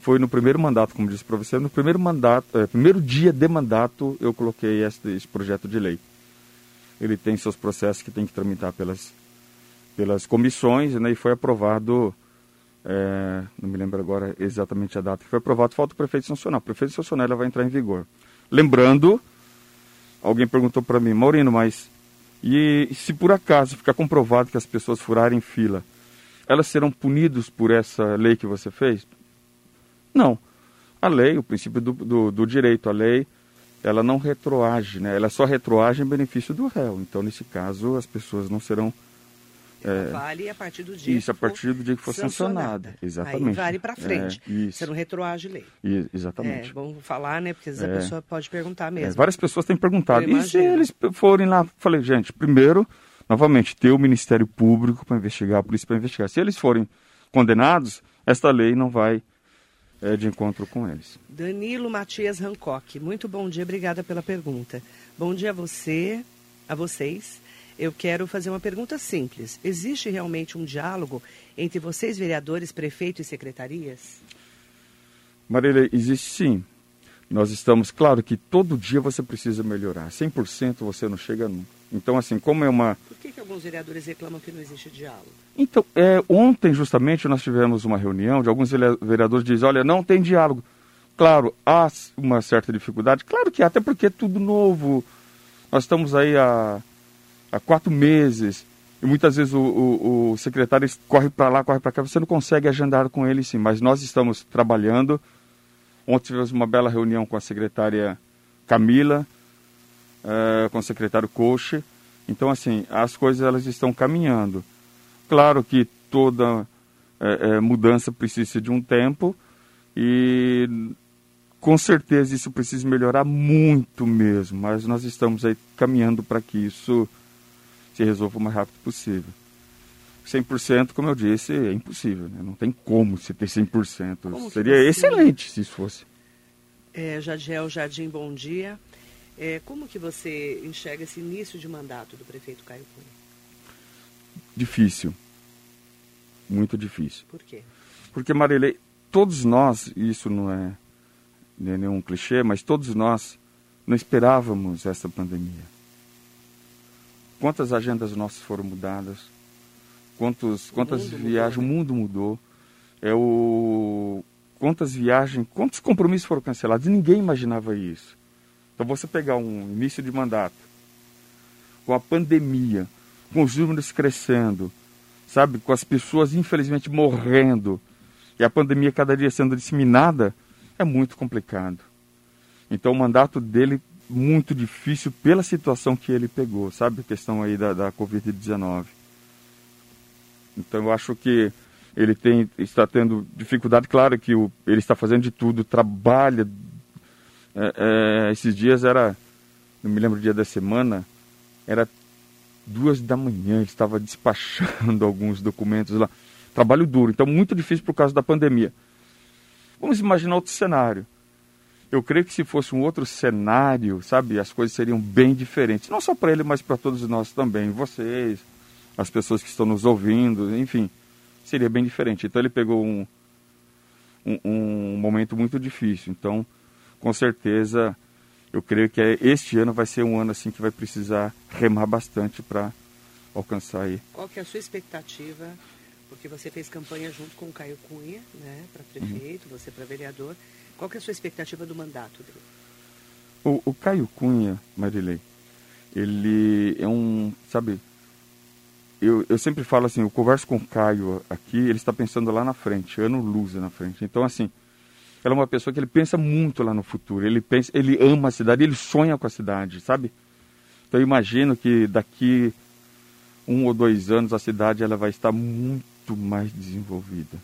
[0.00, 3.48] foi no primeiro mandato, como disse para você, no primeiro mandato, é, primeiro dia de
[3.48, 5.98] mandato, eu coloquei esse, projeto de lei.
[7.00, 9.12] Ele tem seus processos que tem que tramitar pelas,
[9.96, 12.14] pelas comissões, né, e foi aprovado,
[12.84, 16.58] é, não me lembro agora exatamente a data que foi aprovado, falta o prefeito sancionar.
[16.58, 18.06] O prefeito sancionar ela vai entrar em vigor.
[18.50, 19.20] Lembrando,
[20.22, 21.90] alguém perguntou para mim, Maurino, mas
[22.42, 25.82] e se por acaso ficar comprovado que as pessoas furarem fila,
[26.46, 29.06] elas serão punidas por essa lei que você fez?
[30.18, 30.38] Não.
[31.00, 33.24] A lei, o princípio do, do, do direito, a lei,
[33.84, 35.14] ela não retroage, né?
[35.14, 36.98] Ela só retroage em benefício do réu.
[37.00, 38.92] Então, nesse caso, as pessoas não serão
[39.84, 43.48] é, vale a partir do dia isso a partir do dia que for sancionada, exatamente
[43.50, 44.42] aí vale para frente.
[44.48, 44.78] É, isso.
[44.78, 45.64] você não retroage lei.
[46.12, 46.70] Exatamente.
[46.70, 47.52] É, vamos falar né?
[47.52, 48.00] Porque às vezes a é.
[48.00, 49.12] pessoa pode perguntar mesmo.
[49.12, 50.28] É, várias pessoas têm perguntado.
[50.28, 52.84] E se eles forem lá falei gente primeiro
[53.28, 56.28] novamente ter o Ministério Público para investigar a polícia para investigar.
[56.28, 56.88] Se eles forem
[57.30, 59.22] condenados esta lei não vai
[60.00, 61.18] é, de encontro com eles.
[61.28, 64.82] Danilo Matias Hancock, muito bom dia, obrigada pela pergunta.
[65.16, 66.24] Bom dia a você,
[66.68, 67.40] a vocês.
[67.78, 69.60] Eu quero fazer uma pergunta simples.
[69.62, 71.22] Existe realmente um diálogo
[71.56, 74.20] entre vocês, vereadores, prefeito e secretarias?
[75.48, 76.64] Marília, existe sim.
[77.30, 80.08] Nós estamos, claro que todo dia você precisa melhorar.
[80.08, 81.78] 100% você não chega nunca.
[81.92, 82.96] Então, assim, como é uma.
[83.08, 85.28] Por que, que alguns vereadores reclamam que não existe diálogo?
[85.56, 90.02] Então, é, ontem, justamente, nós tivemos uma reunião de alguns vereadores que dizem: olha, não
[90.02, 90.62] tem diálogo.
[91.16, 95.04] Claro, há uma certa dificuldade, claro que há, até porque é tudo novo.
[95.72, 96.80] Nós estamos aí há,
[97.50, 98.64] há quatro meses
[99.02, 102.26] e muitas vezes o, o, o secretário corre para lá, corre para cá, você não
[102.26, 105.20] consegue agendar com ele sim, mas nós estamos trabalhando.
[106.10, 108.18] Ontem tivemos uma bela reunião com a secretária
[108.66, 109.26] Camila,
[110.24, 111.84] uh, com o secretário Coche.
[112.26, 114.64] Então, assim, as coisas elas estão caminhando.
[115.28, 116.66] Claro que toda
[117.20, 119.36] é, mudança precisa de um tempo
[119.96, 120.94] e
[121.60, 127.08] com certeza isso precisa melhorar muito mesmo, mas nós estamos aí caminhando para que isso
[127.94, 129.32] se resolva o mais rápido possível.
[130.28, 132.40] 100%, como eu disse, é impossível, né?
[132.42, 134.18] não tem como se ter 100%.
[134.22, 136.04] Como Seria excelente se isso fosse.
[136.92, 138.78] É, Jadiel Jardim, bom dia.
[139.38, 143.06] É, como que você enxerga esse início de mandato do prefeito Caio Cunha?
[144.54, 145.14] Difícil.
[146.48, 147.24] Muito difícil.
[147.28, 147.62] Por quê?
[148.12, 148.78] Porque, Marilei,
[149.10, 150.76] todos nós, isso não é,
[151.56, 153.38] não é nenhum clichê, mas todos nós
[153.86, 155.64] não esperávamos essa pandemia.
[157.40, 159.18] quantas agendas nossas foram mudadas,
[160.18, 161.72] quantos, quantas viagens, mudou, né?
[161.72, 162.38] o mundo mudou.
[163.00, 164.24] É o,
[164.58, 166.86] quantas viagens, quantos compromissos foram cancelados.
[166.86, 168.18] E ninguém imaginava isso.
[168.74, 170.54] Então você pegar um início de mandato,
[171.86, 172.86] com a pandemia,
[173.32, 174.70] com os números crescendo,
[175.26, 177.80] sabe, com as pessoas infelizmente morrendo
[178.38, 180.34] e a pandemia cada dia sendo disseminada,
[180.78, 181.78] é muito complicado.
[182.70, 187.56] Então o mandato dele muito difícil pela situação que ele pegou, sabe, a questão aí
[187.56, 188.86] da, da Covid-19.
[190.58, 191.52] Então eu acho que
[191.96, 196.46] ele tem, está tendo dificuldade, claro que o, ele está fazendo de tudo, trabalha.
[197.54, 199.16] É, é, esses dias era,
[199.82, 201.04] não me lembro o dia da semana,
[201.66, 201.88] era
[202.66, 206.08] duas da manhã, ele estava despachando alguns documentos lá.
[206.54, 208.72] Trabalho duro, então muito difícil por causa da pandemia.
[209.80, 211.06] Vamos imaginar outro cenário.
[211.90, 215.88] Eu creio que se fosse um outro cenário, sabe, as coisas seriam bem diferentes.
[215.88, 217.70] Não só para ele, mas para todos nós também.
[217.70, 218.40] Vocês,
[218.98, 220.90] as pessoas que estão nos ouvindo, enfim,
[221.44, 222.26] seria bem diferente.
[222.26, 223.06] Então ele pegou um,
[224.26, 226.10] um, um momento muito difícil.
[226.10, 226.44] Então,
[226.98, 227.96] com certeza,
[228.52, 232.42] eu creio que este ano vai ser um ano assim que vai precisar remar bastante
[232.42, 232.72] para
[233.32, 234.02] alcançar aí.
[234.12, 235.48] Qual que é a sua expectativa?
[236.08, 239.56] Porque você fez campanha junto com o Caio Cunha, né, para prefeito, uhum.
[239.56, 240.34] você para vereador.
[240.76, 242.40] Qual que é a sua expectativa do mandato dele?
[243.44, 245.20] O, o Caio Cunha, Marilei,
[245.94, 247.78] ele é um, sabe,
[249.00, 252.44] eu, eu sempre falo assim, eu converso com o Caio aqui, ele está pensando lá
[252.44, 254.04] na frente, ano luz na frente.
[254.04, 254.50] Então, assim,
[255.24, 257.26] ela é uma pessoa que ele pensa muito lá no futuro.
[257.26, 260.10] Ele pensa, ele ama a cidade, ele sonha com a cidade, sabe?
[260.88, 262.52] Então, eu imagino que daqui
[263.46, 267.38] um ou dois anos a cidade ela vai estar muito mais desenvolvida,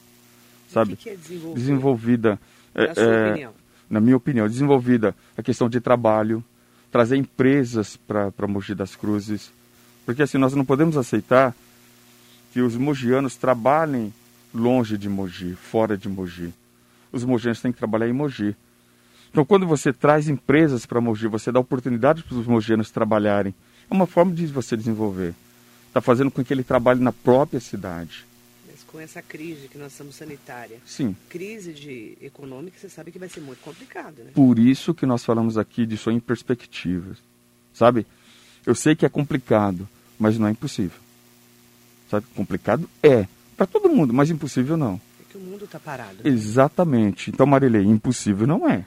[0.69, 0.95] sabe?
[0.95, 1.61] O que, que é desenvolvida?
[1.61, 2.41] Desenvolvida,
[2.75, 3.53] é, na sua é, opinião?
[3.91, 6.43] Na minha opinião, desenvolvida a questão de trabalho,
[6.91, 9.53] trazer empresas para Mogi das Cruzes,
[10.05, 11.55] porque assim, nós não podemos aceitar
[12.53, 14.13] que os mogianos trabalhem
[14.55, 16.53] longe de Mogi, fora de Mogi.
[17.11, 18.55] Os mogianos têm que trabalhar em Mogi.
[19.31, 23.53] Então, quando você traz empresas para Mogi, você dá oportunidade para os mogianos trabalharem.
[23.91, 25.35] É uma forma de você desenvolver.
[25.89, 28.25] Está fazendo com que ele trabalhe na própria cidade.
[28.71, 31.17] Mas com essa crise que nós estamos sanitária, Sim.
[31.29, 34.31] crise de econômica, você sabe que vai ser muito complicado, né?
[34.35, 37.19] Por isso que nós falamos aqui de sonho em perspectivas.
[37.73, 38.07] Sabe?
[38.65, 40.99] Eu sei que é complicado, mas não é impossível.
[42.11, 42.27] Sabe?
[42.35, 43.27] Complicado é.
[43.57, 45.01] Para todo mundo, mas impossível não.
[45.21, 46.17] É que o mundo está parado.
[46.23, 46.31] Né?
[46.31, 47.31] Exatamente.
[47.31, 48.85] Então, Marilei, impossível não é.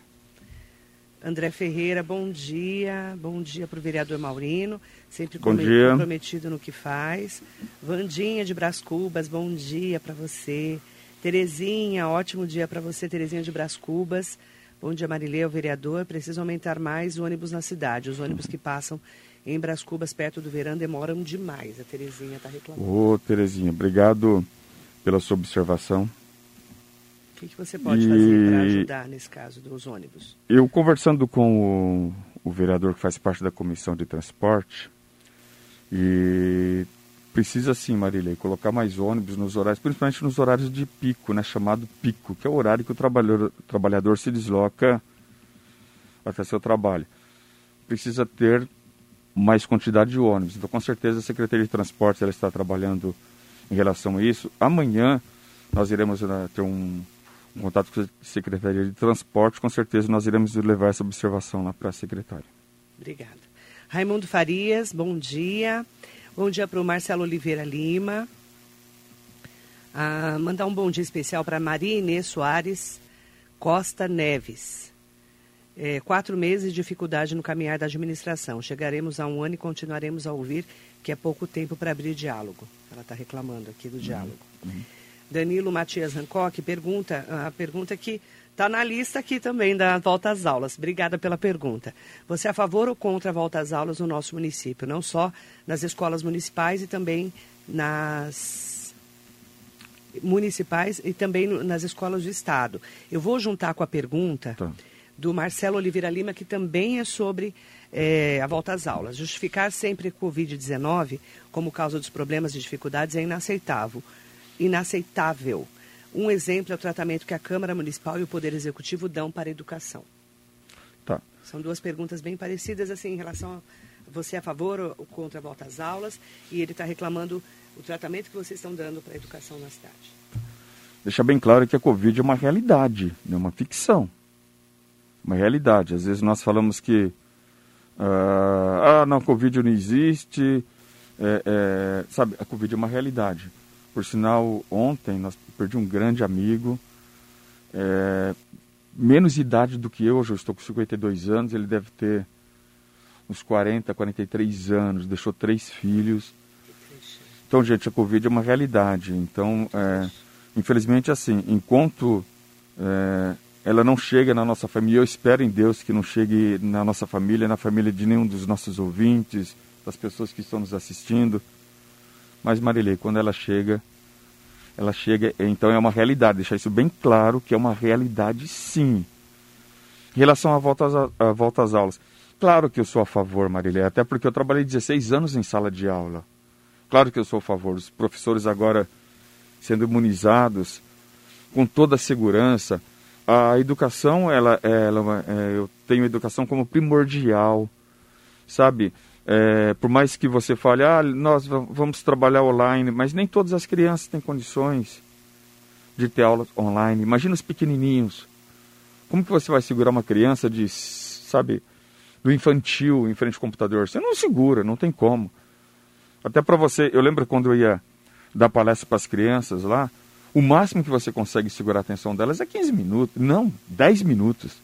[1.23, 3.17] André Ferreira, bom dia.
[3.19, 5.91] Bom dia para o vereador Maurino, sempre bom dia.
[5.91, 7.41] comprometido no que faz.
[7.81, 10.79] Vandinha de Brás Cubas, bom dia para você.
[11.21, 14.37] Terezinha, ótimo dia para você, Terezinha de Brás Cubas.
[14.79, 16.05] Bom dia, Marilei, o vereador.
[16.05, 18.11] Precisa aumentar mais o ônibus na cidade.
[18.11, 19.01] Os ônibus que passam
[19.47, 21.79] em Bras Cubas, perto do verão, demoram demais.
[21.79, 22.85] A Terezinha está reclamando.
[22.85, 24.45] Ô, Terezinha, obrigado
[25.05, 26.03] pela sua observação.
[26.03, 28.09] O que, que você pode e...
[28.09, 30.35] fazer para ajudar nesse caso dos ônibus?
[30.49, 32.11] Eu conversando com
[32.43, 34.91] o, o vereador que faz parte da comissão de transporte,
[35.89, 36.85] e
[37.31, 41.87] precisa sim, Marília, colocar mais ônibus nos horários, principalmente nos horários de pico, né, chamado
[42.01, 45.01] pico, que é o horário que o trabalhador, o trabalhador se desloca
[46.25, 47.05] até seu trabalho.
[47.87, 48.67] Precisa ter
[49.37, 50.55] mais quantidade de ônibus.
[50.55, 53.15] Então, com certeza, a Secretaria de Transportes ela está trabalhando
[53.69, 54.51] em relação a isso.
[54.59, 55.21] Amanhã
[55.71, 57.01] nós iremos uh, ter um,
[57.55, 59.61] um, contato com a Secretaria de Transporte.
[59.61, 62.45] Com certeza, nós iremos levar essa observação lá para a secretária.
[62.97, 63.47] Obrigada.
[63.87, 65.85] Raimundo Farias, bom dia.
[66.35, 68.27] Bom dia para o Marcelo Oliveira Lima.
[69.93, 72.99] Ah, mandar um bom dia especial para Maria Inês Soares
[73.59, 74.91] Costa Neves
[75.77, 78.61] é, quatro meses de dificuldade no caminhar da administração.
[78.61, 80.65] Chegaremos a um ano e continuaremos a ouvir
[81.03, 82.67] que é pouco tempo para abrir diálogo.
[82.91, 84.37] Ela está reclamando aqui do diálogo.
[84.65, 84.81] Uhum.
[85.29, 88.19] Danilo Matias Hancock pergunta, a pergunta que
[88.51, 90.77] está na lista aqui também da volta às aulas.
[90.77, 91.93] Obrigada pela pergunta.
[92.27, 94.87] Você é a favor ou contra a volta às aulas no nosso município?
[94.87, 95.31] Não só
[95.67, 97.31] nas escolas municipais e também
[97.67, 98.95] nas
[100.23, 102.81] municipais e também nas escolas do estado.
[103.11, 104.55] Eu vou juntar com a pergunta.
[104.57, 104.71] Tá
[105.17, 107.53] do Marcelo Oliveira Lima, que também é sobre
[107.91, 109.15] é, a volta às aulas.
[109.15, 111.19] Justificar sempre Covid-19
[111.51, 114.03] como causa dos problemas e dificuldades é inaceitável.
[114.59, 115.67] Inaceitável.
[116.13, 119.49] Um exemplo é o tratamento que a Câmara Municipal e o Poder Executivo dão para
[119.49, 120.03] a educação.
[121.05, 121.21] Tá.
[121.43, 125.39] São duas perguntas bem parecidas, assim, em relação a você é a favor ou contra
[125.39, 126.17] a volta às aulas,
[126.49, 127.43] e ele está reclamando
[127.75, 129.93] o tratamento que vocês estão dando para a educação na cidade.
[131.03, 134.09] Deixar bem claro que a Covid é uma realidade, não é uma ficção
[135.27, 135.93] uma realidade.
[135.93, 137.11] Às vezes nós falamos que
[137.99, 140.63] uh, ah, não, Covid não existe,
[141.19, 143.51] é, é, sabe, a Covid é uma realidade.
[143.93, 146.79] Por sinal, ontem nós perdi um grande amigo,
[147.73, 148.33] é,
[148.95, 152.25] menos idade do que eu, hoje eu estou com 52 anos, ele deve ter
[153.29, 156.33] uns 40, 43 anos, deixou três filhos.
[157.47, 159.13] Então, gente, a Covid é uma realidade.
[159.13, 160.09] Então, é,
[160.55, 162.23] infelizmente, assim, enquanto
[162.79, 163.35] é,
[163.67, 167.05] ela não chega na nossa família, eu espero em Deus que não chegue na nossa
[167.05, 171.41] família, na família de nenhum dos nossos ouvintes, das pessoas que estão nos assistindo.
[172.41, 173.83] Mas, Marilei, quando ela chega,
[174.77, 179.05] ela chega, então é uma realidade, deixar isso bem claro que é uma realidade sim.
[180.15, 181.99] Em relação à volta às, à volta às aulas,
[182.39, 185.69] claro que eu sou a favor, Marilé, até porque eu trabalhei 16 anos em sala
[185.69, 186.23] de aula.
[186.89, 187.75] Claro que eu sou a favor.
[187.75, 188.87] Os professores agora
[189.59, 190.81] sendo imunizados
[191.53, 192.81] com toda a segurança.
[193.27, 197.69] A educação, ela, ela é, eu tenho educação como primordial,
[198.47, 198.93] sabe?
[199.25, 203.65] É, por mais que você fale, ah, nós vamos trabalhar online, mas nem todas as
[203.65, 205.03] crianças têm condições
[205.97, 207.03] de ter aula online.
[207.03, 208.25] Imagina os pequenininhos.
[209.09, 211.61] Como que você vai segurar uma criança de, sabe,
[212.23, 213.89] do infantil em frente ao computador?
[213.89, 215.29] Você não segura, não tem como.
[216.23, 217.81] Até para você, eu lembro quando eu ia
[218.33, 219.89] dar palestra para as crianças lá,
[220.37, 224.61] o máximo que você consegue segurar a atenção delas é 15 minutos, não, 10 minutos.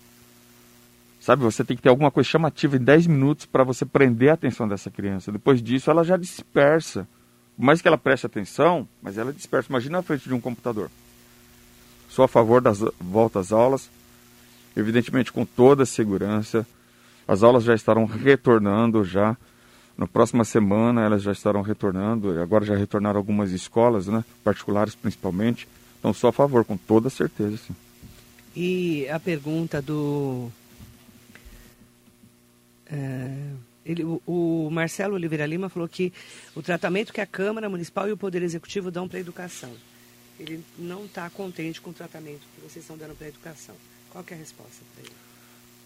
[1.19, 4.33] Sabe, você tem que ter alguma coisa chamativa em 10 minutos para você prender a
[4.33, 5.31] atenção dessa criança.
[5.31, 7.07] Depois disso, ela já dispersa.
[7.57, 9.71] Por mais que ela preste atenção, mas ela dispersa.
[9.71, 10.91] Imagina na frente de um computador.
[12.07, 13.89] Sou a favor das voltas às aulas,
[14.77, 16.67] evidentemente com toda a segurança.
[17.27, 19.35] As aulas já estarão retornando já.
[19.97, 22.39] Na próxima semana elas já estarão retornando.
[22.41, 24.23] Agora já retornaram algumas escolas, né?
[24.43, 25.67] particulares principalmente.
[25.99, 27.75] Então sou a favor, com toda certeza, sim.
[28.55, 30.51] E a pergunta do
[32.85, 33.31] é,
[33.85, 36.13] ele, o, o, Marcelo Oliveira Lima falou que
[36.55, 39.71] o tratamento que a Câmara Municipal e o Poder Executivo dão para a educação.
[40.39, 43.75] Ele não está contente com o tratamento que vocês estão dando para a educação.
[44.09, 45.13] Qual é a resposta para ele?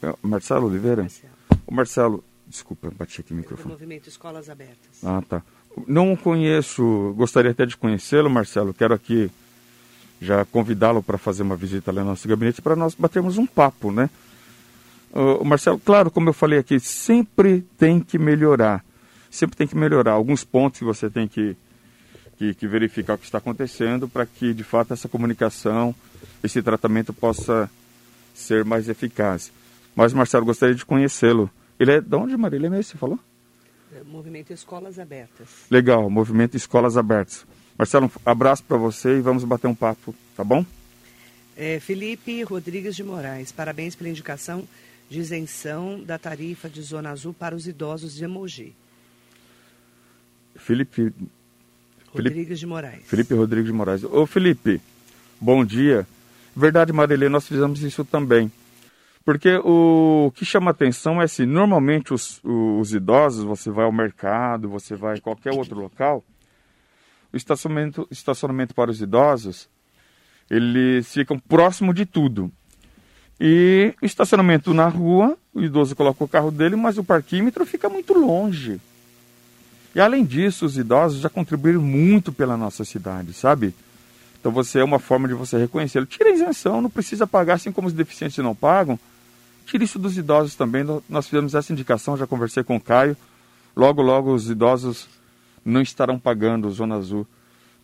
[0.04, 1.02] É, Marcelo Oliveira?
[1.04, 1.34] Marcelo.
[1.65, 3.68] O Marcelo, desculpa, bati aqui o microfone.
[3.68, 5.04] Do movimento Escolas Abertas.
[5.04, 5.42] Ah, tá.
[5.88, 8.74] Não conheço, gostaria até de conhecê-lo, Marcelo.
[8.74, 9.30] Quero aqui
[10.20, 13.92] já convidá-lo para fazer uma visita lá no nosso gabinete para nós batermos um papo,
[13.92, 14.10] né?
[15.12, 18.84] Uh, Marcelo, claro, como eu falei aqui, sempre tem que melhorar.
[19.30, 20.14] Sempre tem que melhorar.
[20.14, 21.56] Alguns pontos que você tem que,
[22.38, 25.94] que, que verificar o que está acontecendo para que, de fato, essa comunicação,
[26.44, 27.70] esse tratamento possa
[28.34, 29.52] ser mais eficaz.
[29.96, 31.50] Mas, Marcelo, gostaria de conhecê-lo.
[31.80, 33.20] Ele é de onde, Marília, mesmo, você falou?
[33.94, 35.48] É, movimento Escolas Abertas.
[35.70, 37.46] Legal, Movimento Escolas Abertas.
[37.78, 40.66] Marcelo, um abraço para você e vamos bater um papo, tá bom?
[41.56, 44.68] É, Felipe Rodrigues de Moraes, parabéns pela indicação
[45.10, 48.76] de isenção da tarifa de Zona Azul para os idosos de Emoji.
[50.56, 51.13] Felipe
[52.08, 53.04] Rodrigues Felipe, de Moraes.
[53.06, 54.04] Felipe Rodrigues de Moraes.
[54.04, 54.82] Ô Felipe,
[55.40, 56.06] bom dia.
[56.56, 58.52] Verdade, Marilê, nós fizemos isso também.
[59.28, 64.70] Porque o que chama atenção é assim, normalmente os, os idosos, você vai ao mercado,
[64.70, 66.24] você vai a qualquer outro local,
[67.34, 69.68] o estacionamento, estacionamento para os idosos,
[70.50, 72.50] eles ficam próximo de tudo.
[73.38, 78.13] E estacionamento na rua, o idoso coloca o carro dele, mas o parquímetro fica muito
[78.13, 78.80] longe.
[79.94, 83.76] E além disso, os idosos já contribuíram muito pela nossa cidade, sabe?
[84.40, 86.06] Então você é uma forma de você reconhecê-lo.
[86.06, 88.98] Tira a isenção, não precisa pagar, assim como os deficientes não pagam.
[89.74, 90.84] Isso dos idosos também.
[91.10, 93.18] Nós fizemos essa indicação, já conversei com o Caio.
[93.76, 95.08] Logo, logo os idosos
[95.64, 97.28] não estarão pagando Zona Azul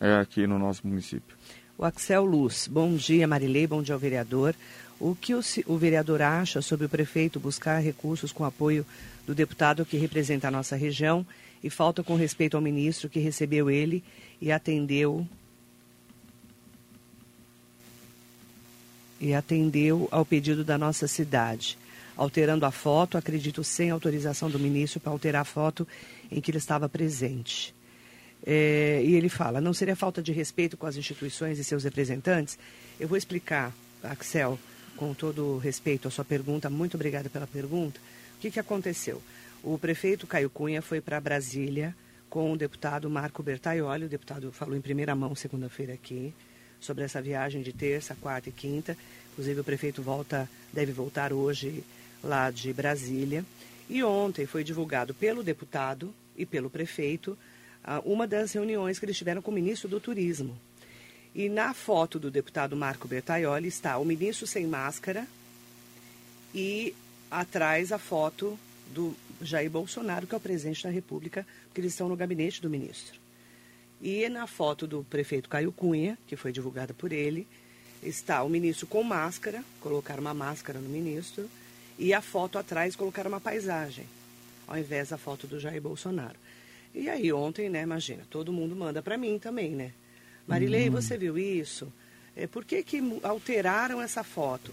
[0.00, 1.36] é, aqui no nosso município.
[1.76, 4.54] O Axel Luz, bom dia Marilei, bom dia ao vereador.
[4.98, 8.86] O que o, o vereador acha sobre o prefeito buscar recursos com apoio
[9.26, 11.26] do deputado que representa a nossa região
[11.62, 14.04] e falta com respeito ao ministro que recebeu ele
[14.40, 15.26] e atendeu
[19.24, 21.78] e atendeu ao pedido da nossa cidade,
[22.14, 25.88] alterando a foto, acredito sem autorização do ministro para alterar a foto
[26.30, 27.74] em que ele estava presente.
[28.46, 32.58] É, e ele fala, não seria falta de respeito com as instituições e seus representantes?
[33.00, 33.72] Eu vou explicar,
[34.02, 34.58] Axel,
[34.94, 37.98] com todo respeito à sua pergunta, muito obrigada pela pergunta.
[38.36, 39.22] O que, que aconteceu?
[39.62, 41.96] O prefeito Caio Cunha foi para Brasília
[42.28, 46.34] com o deputado Marco Bertaioli, o deputado falou em primeira mão segunda-feira aqui,
[46.84, 48.96] sobre essa viagem de terça, quarta e quinta.
[49.32, 51.82] Inclusive o prefeito volta, deve voltar hoje
[52.22, 53.44] lá de Brasília.
[53.88, 57.36] E ontem foi divulgado pelo deputado e pelo prefeito
[57.84, 60.58] ah, uma das reuniões que eles tiveram com o ministro do Turismo,
[61.34, 65.26] e na foto do deputado Marco Bertaioli está o ministro sem máscara
[66.54, 66.94] e
[67.30, 68.58] atrás a foto
[68.94, 72.70] do Jair Bolsonaro, que é o presidente da República, porque eles estão no gabinete do
[72.70, 73.23] ministro.
[74.04, 77.46] E na foto do prefeito Caio Cunha, que foi divulgada por ele,
[78.02, 81.48] está o ministro com máscara, colocaram uma máscara no ministro,
[81.98, 84.04] e a foto atrás colocaram uma paisagem,
[84.68, 86.36] ao invés da foto do Jair Bolsonaro.
[86.94, 89.92] E aí ontem, né, imagina, todo mundo manda para mim também, né?
[90.46, 91.00] Marilei, uhum.
[91.00, 91.90] você viu isso?
[92.36, 94.70] É, por que, que alteraram essa foto?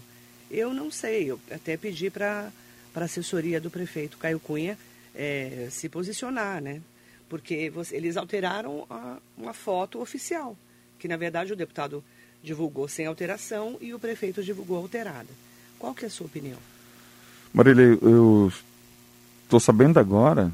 [0.50, 2.52] Eu não sei, eu até pedi para
[2.94, 4.76] a assessoria do prefeito Caio Cunha
[5.14, 6.82] é, se posicionar, né?
[7.32, 10.54] Porque você, eles alteraram a, uma foto oficial,
[10.98, 12.04] que na verdade o deputado
[12.42, 15.30] divulgou sem alteração e o prefeito divulgou alterada.
[15.78, 16.58] Qual que é a sua opinião?
[17.50, 18.52] Marília, eu
[19.44, 20.52] estou sabendo agora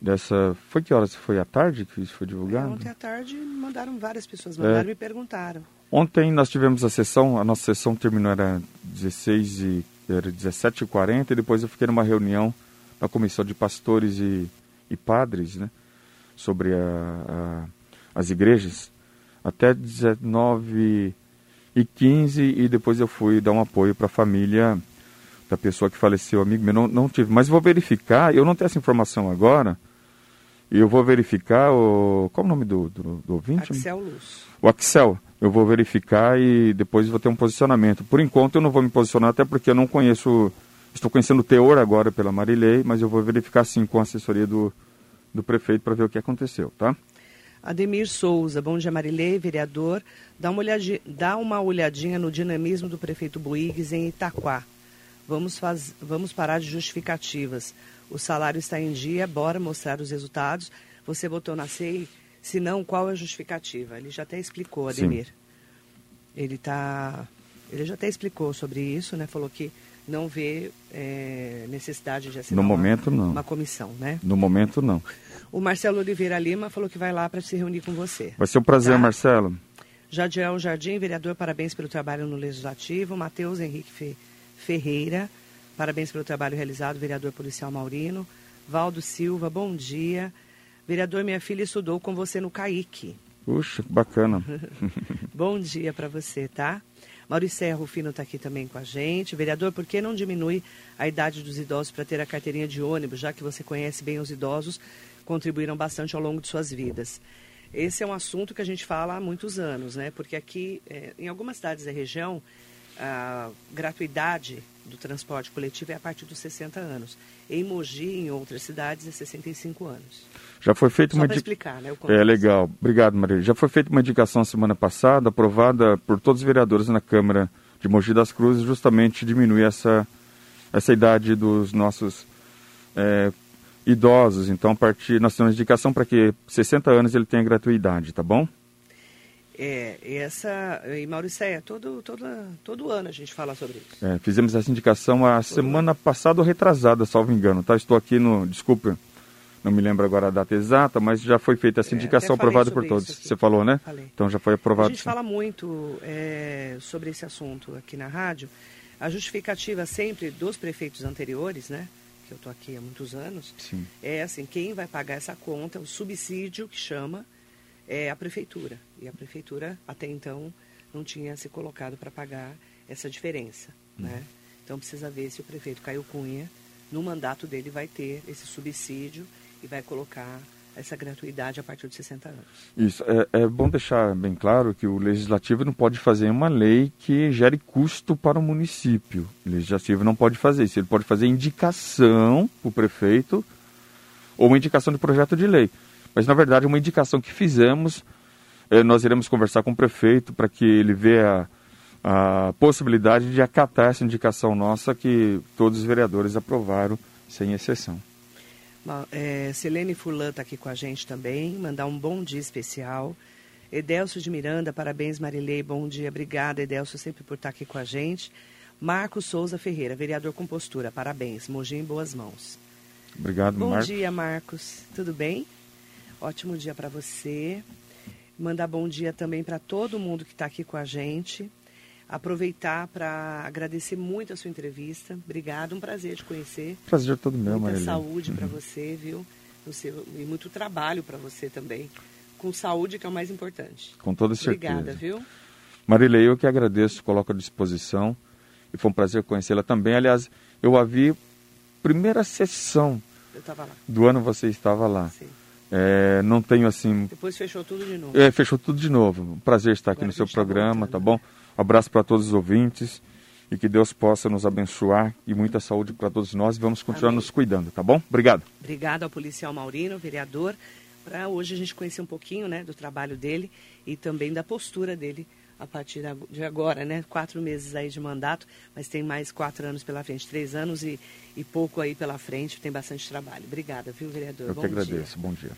[0.00, 0.56] dessa.
[0.68, 1.14] Foi que horas?
[1.14, 2.70] Foi à tarde que isso foi divulgado?
[2.70, 4.82] É, ontem à tarde mandaram várias pessoas, mandaram é.
[4.82, 5.62] e me perguntaram.
[5.92, 11.34] Ontem nós tivemos a sessão, a nossa sessão terminou era 16 e era 17h40 e
[11.36, 12.52] depois eu fiquei numa reunião
[13.00, 14.50] na comissão de pastores e,
[14.90, 15.70] e padres, né?
[16.40, 17.64] Sobre a, a,
[18.14, 18.90] as igrejas
[19.44, 21.14] até 19
[21.76, 24.78] e 15 e depois eu fui dar um apoio para a família
[25.50, 28.66] da pessoa que faleceu, amigo meu, não, não tive, mas vou verificar, eu não tenho
[28.66, 29.76] essa informação agora,
[30.70, 33.70] e eu vou verificar o, qual é o nome do, do, do ouvinte?
[33.70, 34.44] Axel Luz.
[34.62, 38.02] O Axel, eu vou verificar e depois vou ter um posicionamento.
[38.02, 40.50] Por enquanto eu não vou me posicionar, até porque eu não conheço,
[40.94, 44.46] estou conhecendo o teor agora pela Marilei, mas eu vou verificar sim com a assessoria
[44.46, 44.72] do,
[45.32, 46.96] do prefeito para ver o que aconteceu, tá?
[47.62, 50.02] Ademir Souza, bom dia Marilei, vereador.
[50.38, 54.64] Dá uma, olhadinha, dá uma olhadinha no dinamismo do prefeito Boigues em Itaquá.
[55.28, 57.74] Vamos, faz, vamos parar de justificativas.
[58.10, 60.72] O salário está em dia, bora mostrar os resultados.
[61.06, 62.08] Você botou na CEI,
[62.42, 63.98] se não, qual é a justificativa?
[63.98, 65.26] Ele já até explicou, Ademir.
[65.26, 65.32] Sim.
[66.36, 67.28] Ele tá,
[67.70, 69.26] ele já até explicou sobre isso, né?
[69.26, 69.70] Falou que
[70.10, 73.30] não vê é, necessidade de assinar no momento, uma, não.
[73.30, 74.18] uma comissão, né?
[74.22, 75.02] No momento, não.
[75.52, 78.34] O Marcelo Oliveira Lima falou que vai lá para se reunir com você.
[78.36, 78.98] Vai ser um prazer, tá?
[78.98, 79.56] Marcelo.
[80.10, 83.16] Jadiel Jardim, vereador, parabéns pelo trabalho no Legislativo.
[83.16, 84.16] Matheus Henrique
[84.56, 85.30] Ferreira,
[85.76, 88.26] parabéns pelo trabalho realizado, vereador policial Maurino.
[88.68, 90.32] Valdo Silva, bom dia.
[90.86, 93.16] Vereador, minha filha estudou com você no CAIC.
[93.44, 94.44] Puxa, bacana.
[95.34, 96.82] bom dia para você, tá?
[97.30, 99.36] Maurício Rufino está aqui também com a gente.
[99.36, 100.64] Vereador, por que não diminui
[100.98, 104.18] a idade dos idosos para ter a carteirinha de ônibus, já que você conhece bem
[104.18, 104.80] os idosos?
[105.30, 107.20] contribuíram bastante ao longo de suas vidas.
[107.72, 110.10] Esse é um assunto que a gente fala há muitos anos, né?
[110.10, 112.42] Porque aqui, é, em algumas cidades da região,
[112.98, 117.16] a gratuidade do transporte coletivo é a partir dos 60 anos.
[117.48, 120.26] Em Mogi, em outras cidades, é 65 anos.
[120.60, 121.92] Já foi feita uma explicar, né?
[122.08, 122.70] é legal.
[122.80, 123.40] Obrigado, Maria.
[123.40, 127.88] Já foi feita uma indicação semana passada, aprovada por todos os vereadores na Câmara de
[127.88, 130.06] Mogi das Cruzes, justamente diminuir essa
[130.72, 132.26] essa idade dos nossos
[132.94, 133.32] é,
[133.84, 134.48] idosos.
[134.48, 138.46] Então, a partir, nós temos indicação para que 60 anos ele tenha gratuidade, tá bom?
[139.62, 142.24] É, essa, e Mauricéia, todo, todo,
[142.64, 144.02] todo ano a gente fala sobre isso.
[144.02, 147.76] É, fizemos essa indicação a semana passada ou retrasada, salvo engano, tá?
[147.76, 148.98] Estou aqui no, desculpa,
[149.62, 152.36] não me lembro agora a data exata, mas já foi feita essa é, indicação é,
[152.36, 153.06] aprovada por todos.
[153.06, 153.78] Você falou, né?
[153.84, 154.06] Falei.
[154.14, 154.86] Então já foi aprovado.
[154.86, 155.04] A gente sim.
[155.04, 158.48] fala muito é, sobre esse assunto aqui na rádio.
[158.98, 161.86] A justificativa sempre dos prefeitos anteriores, né?
[162.26, 163.84] que eu estou aqui há muitos anos, Sim.
[164.00, 167.26] é assim, quem vai pagar essa conta, o subsídio que chama,
[167.90, 168.78] é a prefeitura.
[169.02, 170.54] E a prefeitura, até então,
[170.94, 172.54] não tinha se colocado para pagar
[172.88, 173.70] essa diferença.
[173.98, 174.06] Uhum.
[174.06, 174.22] Né?
[174.64, 176.48] Então precisa ver se o prefeito Caio Cunha,
[176.92, 179.26] no mandato dele, vai ter esse subsídio
[179.60, 180.40] e vai colocar
[180.76, 182.44] essa gratuidade a partir de 60 anos.
[182.76, 183.04] Isso.
[183.32, 187.32] É, é, bom deixar bem claro que o legislativo não pode fazer uma lei que
[187.32, 189.28] gere custo para o município.
[189.44, 190.78] O legislativo não pode fazer isso.
[190.78, 193.44] Ele pode fazer indicação para o prefeito
[194.38, 195.68] ou uma indicação de projeto de lei.
[196.14, 198.04] Mas, na verdade, uma indicação que fizemos,
[198.70, 201.48] é, nós iremos conversar com o prefeito para que ele veja
[202.02, 206.98] a, possibilidade de acatar essa indicação nossa que todos os vereadores aprovaram,
[207.28, 208.00] sem exceção.
[209.12, 213.14] É, Selene Furlan está aqui com a gente também, mandar um bom dia especial.
[213.70, 217.78] Edelcio de Miranda, parabéns Marilei, bom dia, obrigada Edelcio sempre por estar tá aqui com
[217.78, 218.32] a gente.
[218.80, 222.58] Marcos Souza Ferreira, vereador com postura, parabéns, Mogi em boas mãos.
[223.16, 223.86] Obrigado, Bom Marcos.
[223.86, 225.46] dia, Marcos, tudo bem?
[226.20, 227.62] Ótimo dia para você.
[228.38, 231.50] Mandar bom dia também para todo mundo que está aqui com a gente
[232.10, 235.14] aproveitar para agradecer muito a sua entrevista.
[235.24, 236.76] Obrigado, um prazer te conhecer.
[236.86, 237.84] Prazer todo meu, Muita Marília.
[237.84, 238.36] saúde uhum.
[238.36, 239.24] para você, viu?
[239.64, 241.88] Você, e muito trabalho para você também.
[242.36, 243.94] Com saúde, que é o mais importante.
[243.98, 244.74] Com toda certeza.
[244.74, 245.24] Obrigada, viu?
[245.86, 248.16] Marília, eu que agradeço, coloco à disposição.
[248.74, 249.94] E foi um prazer conhecê-la também.
[249.94, 250.28] Aliás,
[250.60, 251.14] eu a vi
[251.82, 253.00] primeira sessão.
[253.86, 255.08] Do ano você estava lá.
[255.10, 255.28] Sim.
[255.70, 257.06] É, não tenho assim.
[257.06, 258.18] Depois fechou tudo de novo.
[258.18, 259.40] É, fechou tudo de novo.
[259.44, 260.90] Prazer estar aqui Agora no seu tá programa, voltando.
[260.90, 261.20] tá bom?
[261.56, 263.00] Abraço para todos os ouvintes
[263.50, 266.56] e que Deus possa nos abençoar e muita saúde para todos nós.
[266.56, 267.16] Vamos continuar Amém.
[267.16, 268.00] nos cuidando, tá bom?
[268.08, 268.42] Obrigado.
[268.60, 270.54] Obrigado ao policial Maurino, vereador,
[271.04, 273.50] para hoje a gente conhecer um pouquinho né, do trabalho dele
[273.86, 275.26] e também da postura dele
[275.60, 277.04] a partir de agora, né?
[277.08, 280.98] Quatro meses aí de mandato, mas tem mais quatro anos pela frente, três anos e,
[281.36, 283.44] e pouco aí pela frente, tem bastante trabalho.
[283.46, 284.48] Obrigada, viu, vereador?
[284.48, 284.82] Eu Bom que dia.
[284.82, 285.18] agradeço.
[285.18, 285.52] Bom dia.